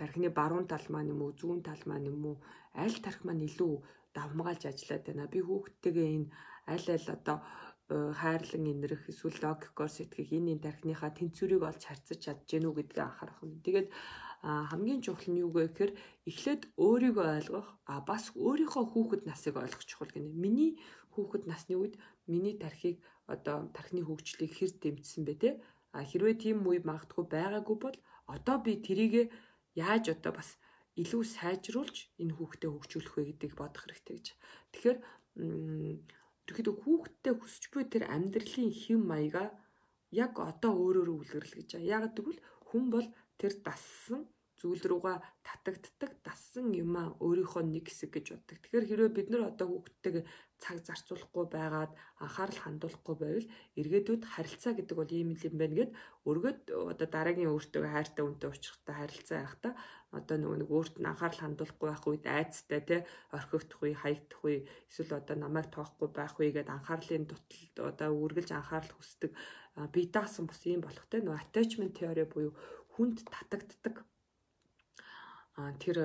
[0.00, 2.36] тархины баруун тал маань юм уу зүүн тал маань юм уу
[2.84, 3.74] аль тарих маань илүү
[4.16, 5.32] давмгаалж ажиллаад байна.
[5.32, 6.28] Би хүүхдтэйгээ энэ
[6.72, 7.38] аль аль одоо
[7.92, 13.04] э, хайрлан инрэх эсвэл логикоор сэтгэх энэ энэ тархиныхаа тэнцвэрийг олж харьцаж чадж гэнүү гэдгээ
[13.04, 13.52] анхаарах юм.
[13.66, 13.88] Тэгээд
[14.42, 15.92] хамгийн чухал нь юу гэхээр
[16.30, 20.30] эхлээд өөрийгөө ойлгох а бас өөрийнхөө хүүхэд насыг ойлгох чухал гинэ.
[20.30, 20.78] Миний
[21.14, 21.98] хүүхэд насны үед
[22.30, 25.50] миний тархийг одоо тархины хөгжлийг хэр дэмжсэн бэ те?
[25.90, 27.96] А хэрвээ тийм үе магадгүй байгаагүй бол
[28.30, 29.22] одоо би тэрийгэ
[29.82, 30.50] яаж одоо бас
[31.02, 34.26] илүү сайжруулж энэ хүүхдэд хөгжүүлэх вэ гэдгийг бодох хэрэгтэй гэж.
[34.74, 34.98] Тэгэхээр
[36.48, 39.44] ерөөхдөө хүүхдэд хүсч буй тэр амьдралын хэм маяга
[40.10, 41.70] яг одоо өөрөөрөө үлгэрл гэж.
[41.84, 43.06] Яг тэгвэл хүн бол
[43.38, 44.26] тэр дассан
[44.60, 48.58] зүйл рүүгээ татагддаг дассан юмаа өөрийнхөө нэг хэсэг гэж боддог.
[48.58, 50.24] Тэгэхээр хэрвээ бид нар одоо хүүхдтэйгээ
[50.58, 53.46] цаг зарцуулахгүй байгаад анхаарал хандуулахгүй байвал
[53.78, 55.92] эргээдүйд харилцаа гэдэг бол ийм юм байна гэд
[56.30, 56.60] өргөд
[56.92, 59.72] одоо дараагийн өөртөө хайртай үнтэй уулзахтай харилцаа явахдаа
[60.18, 62.96] одоо нөгөө нэг өөрт нь анхаарал хандуулахгүй байх үед айцтай те
[63.36, 64.58] орхигдох үе хаягдах үе
[64.90, 69.30] эсвэл одоо намайг тоохгүй байх үе гэдээ анхаарлын дуталд одоо үргэлж анхаарал хүсдэг
[69.94, 72.52] би даасан бус юм болох те нөгөө attachment theory буюу
[72.94, 74.02] хүнд татагддаг
[75.82, 75.96] тэр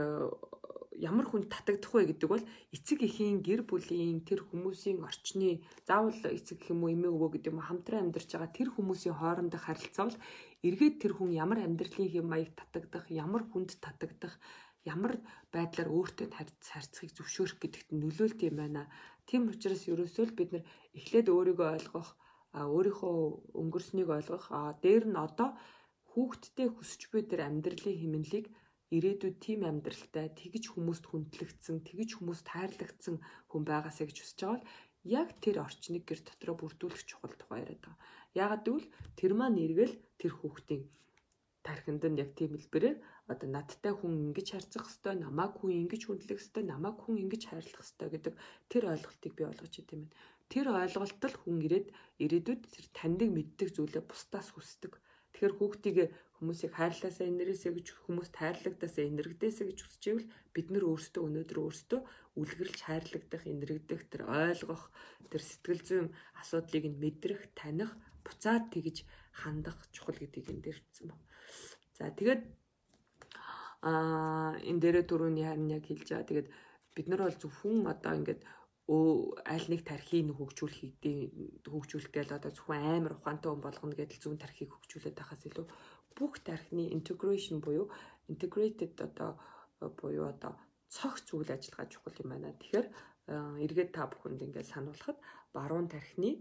[0.98, 2.46] ямар хүнд татагдах вэ гэдэг бол
[2.76, 7.52] эцэг эхийн гэр бүлийн тэр хүмүүсийн орчны заавал эцэг гэх юм уу эмээ өвөө гэдэг
[7.54, 10.20] юм хамтран амьдарч байгаа тэр хүмүүсийн хоорондох харилцаа бол
[10.68, 14.38] эргээд тэр хүн ямар амьдралын хэм маяг татагдах, ямар хүнд татагдах,
[14.88, 15.20] ямар
[15.52, 18.88] байдлаар өөртөө харьцахыг зөвшөөрөх гэдэгт нөлөөлт юм байна.
[19.28, 20.64] Тийм учраас ерөөсөө л бид нэр
[20.96, 22.10] эхлээд өөрийгөө ойлгох,
[22.56, 23.16] өөрийнхөө
[23.60, 24.46] өнгөрснийг ойлгох,
[24.84, 25.50] дээр нь одоо
[26.12, 28.46] хүүхдтэй хүсч буй тэр амьдралын хэмнэлийг
[28.96, 33.16] ирээдүйд тийм амьдралтай тэгж хүмүүст хүндлэгдсэн, тэгж хүмүүст хайрлагдсан
[33.50, 34.70] хүн байгаасаа гэж хүсэж байгаа бол
[35.04, 37.98] яг тэр орчныг гэр дотроо бүрдүүлэх чухал тухай яриад байгаа.
[38.42, 38.88] Яагаад гэвэл
[39.20, 40.84] тэр маань эргэл тэр хүүхдийн
[41.64, 42.98] тархинд нь яг тийм хэлбэрээр
[43.32, 47.84] одоо надтай хүн ингэж харьцах хэвээр намайг хүн ингэж хүндлэх хэвээр намайг хүн ингэж хайрлах
[47.88, 48.34] хэвээр гэдэг
[48.72, 50.12] тэр ойлголтыг би олгож идэм юм.
[50.52, 51.88] Тэр ойлголтол хүн ирээд
[52.24, 54.94] ирээдүйд тэр таньдаг мэддэг зүйлээ бусдаас хүсдэг.
[55.32, 55.98] Тэгэхээр хүүхдийг
[56.44, 62.02] хүмүүсийг хайрлаасаа энэрээсээ гэж хүмүүст хайрлагдаасаа энэргдээсээ гэж хүсэж ивэл бид нар өөрсдөө өнөөдөр өөрсдөө
[62.36, 64.92] үлгэрлж хайрлагдах, энэргдэх, тэр ойлгох,
[65.32, 66.08] тэр сэтгэл зүйн
[66.42, 71.26] асуудлыг нь мэдрэх, таних, буцаад тэгж хандах чухал гэдгийг энэ дээр хэлсэн байна.
[71.98, 72.42] За тэгээд
[73.86, 76.30] аа энэ дээрээ түрүүний харин яг хэлж байгаа.
[76.30, 76.50] Тэгээд
[76.96, 78.42] бид нар бол зөвхөн одоо ингээд
[79.54, 81.00] аль нэг тархийг хөгжүүлэх
[81.72, 85.66] хөгжүүлэх гээл одоо зөвхөн амар ухаантай хүн болгоно гэдэл зүүн тархийг хөгжүүлээд байхаас илүү
[86.24, 87.92] бүх тархины integration буюу
[88.32, 89.32] integrated одоо
[90.00, 90.56] буюу одоо
[90.88, 92.56] цогц үйл ажиллагаа чухал юм байна.
[92.56, 92.88] Тэгэхээр
[93.68, 95.20] эргээд та бүхэнд ингээд сануулхад
[95.52, 96.32] баруун тархины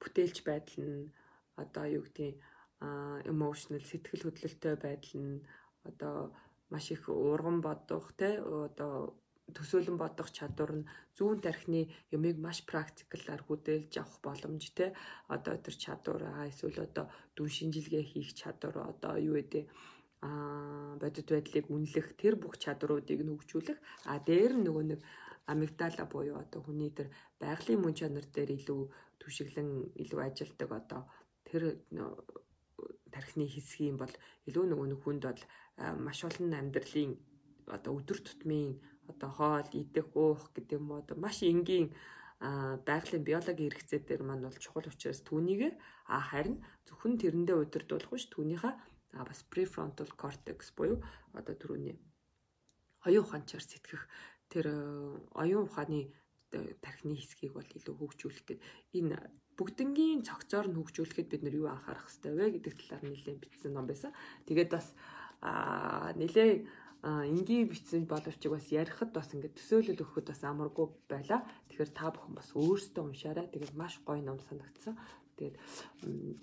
[0.00, 1.08] бүтээлч байдал нь
[1.56, 2.36] одоо юу гэдгийг
[3.32, 5.44] emotional сэтгэл хөдлөлтөй байдал нь
[5.88, 6.16] одоо
[6.72, 9.19] маш их урган бодох те одоо
[9.56, 11.82] төсөөлөн бодох чадвар нь зүүн тархины
[12.16, 14.86] юмыг маш практикалаар хөдөлж авах боломж те
[15.34, 19.64] одоо тэр чадвар эсвэл одоо дүн шинжилгээ хийх чадвар одоо юу гэдэг
[20.28, 20.30] а
[21.00, 23.78] бодит байдлыг үнэлэх тэр бүх чадруудыг нь хөгжүүлэх
[24.10, 25.00] а дээр нь нөгөө нэг
[25.52, 27.08] амигдала буюу одоо хүний тэр
[27.40, 28.80] байгалийн мөн чанар дээр илүү
[29.20, 29.70] түшиглэн
[30.02, 31.02] илүү ажилдаг одоо
[31.48, 31.62] тэр
[33.14, 34.14] тархины хэсгийн бол
[34.48, 35.42] илүү нөгөө нэг хүнд бол
[36.04, 37.12] маш олон амьдралын
[37.76, 38.76] одоо өдөр тутмын
[39.20, 41.92] одоо хоол идэх уух гэдэг юм уу одоо маш энгийн
[42.40, 45.76] байгалийн биологийн хэрэгцээ дээр маань бол чухал учраас түүнийг
[46.08, 48.74] а харин зөвхөн тэрэндээ удирдуулах биш түүнийхээ
[49.28, 51.04] бас prefrontal cortex буюу
[51.36, 52.00] одоо түрүүний
[53.04, 54.08] оюун ухаанчаар сэтгэх
[54.48, 54.66] тэр
[55.36, 56.08] оюун ухааны
[56.80, 58.60] тархины хэсгийг бол илүү хөгжүүлэх гээд
[58.98, 59.16] энэ
[59.60, 63.86] бүгднгийн цогцоор нь хөгжүүлэхэд бид нар юу анхаарах хэрэгтэй вэ гэдэг талаар нэлээд бичсэн ном
[63.86, 64.10] байсан.
[64.48, 64.96] Тэгээд бас
[66.16, 66.64] нэлээд
[67.02, 71.40] энгийн бичсэн боловч бас ярихад бас ингээд төсөөлөл өгөхөд бас амаргүй байла.
[71.72, 73.46] Тэгэхээр та бүхэн бас өөрсдөө уншаарай.
[73.48, 75.00] Тэгээд маш гоё ном санагдсан.
[75.40, 75.56] Тэгээд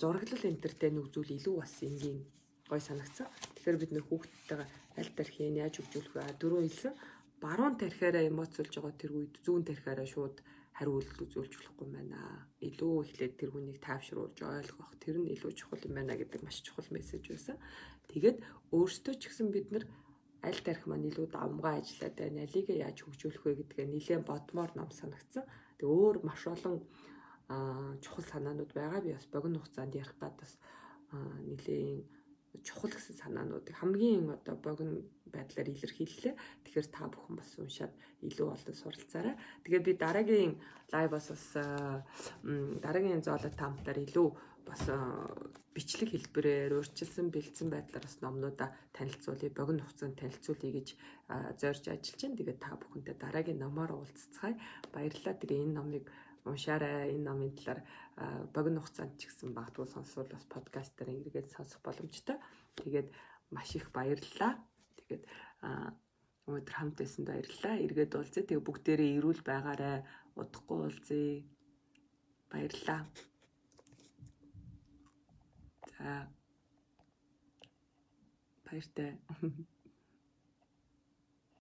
[0.02, 2.26] зураглал энтертэй нүгзүүл илүү бас энгийн
[2.66, 3.30] гоё санагдсан.
[3.54, 6.42] Тэгэхээр бид нөх хүүхдтэйгээ аль тархийн яаж хөгжүүлэх вэ?
[6.42, 6.94] Дөрөв хэлсэн.
[7.38, 10.42] Баруун тархиараа эмоцолж байгаа тэр үед зүүн тархиараа шууд
[10.74, 12.50] хариулт үзүүлж болохгүй байна.
[12.66, 16.90] Илүү ихлээд тэр хүнийг таавшруулж ойлгох тэр нь илүү чухал юм байна гэдэг маш чухал
[16.90, 17.58] мессеж байсан.
[18.10, 18.38] Тэгээд
[18.74, 19.86] өөртөө ч гэсэн бид нар
[20.44, 22.46] аль тарих маань илүү давмгай ажиллаад байна.
[22.46, 25.46] Алийг яаж хөгжүүлэх вэ гэдгээ нэлээд бодмоор ном санагдсан.
[25.78, 26.84] Тэгээ өөр маш олон
[28.04, 29.02] чухал санаанууд байгаа.
[29.02, 30.60] Би бас богино хугацаанд ярих гад бас
[31.12, 32.06] нэлээд
[32.64, 36.36] чухал гэсэн санаануудыг хамгийн одоо богино байдлаар илэрхийллээ.
[36.64, 39.36] Тэгэхээр та бүхэн бас уншаад илүү олон суралцаарай.
[39.64, 40.54] Тэгээд би дараагийн
[40.92, 41.46] лайваас бас
[42.84, 44.28] дараагийн зооло таамтаар илүү
[44.68, 44.84] бас
[45.72, 50.88] бичлэг хэлбэрээр өөрчилсөн бэлдсэн байдлаар бас номнуудаа танилцуулъя, богино хугацаанд танилцуулъя гэж
[51.62, 52.40] зорж ажиллаж байна.
[52.40, 54.60] Тэгээд та бүхэнтэй дараагийн номоор уулзцгаая.
[54.92, 55.36] Баярлалаа.
[55.40, 56.06] Тэгээ энэ номыг
[56.44, 57.14] уншаарай.
[57.16, 57.82] Энэ номын талаар
[58.52, 62.38] богино хугацаанд ч гэсэн багтгүй сонсвол бас подкастаар эргээд сонсох боломжтой.
[62.76, 63.08] Тэгээд
[63.54, 64.58] маш их баярлалаа.
[64.98, 65.24] Тэгээд
[66.50, 67.76] өнөөдөр хамт байсан баярлалаа.
[67.86, 68.44] Эргээд уулзъя.
[68.44, 70.04] Тэгээ бүгдээрээ эрүүл байгаарай.
[70.36, 71.46] Удахгүй уулзъя.
[72.52, 73.06] Баярлалаа.
[75.98, 76.28] За
[78.66, 79.18] баяртай.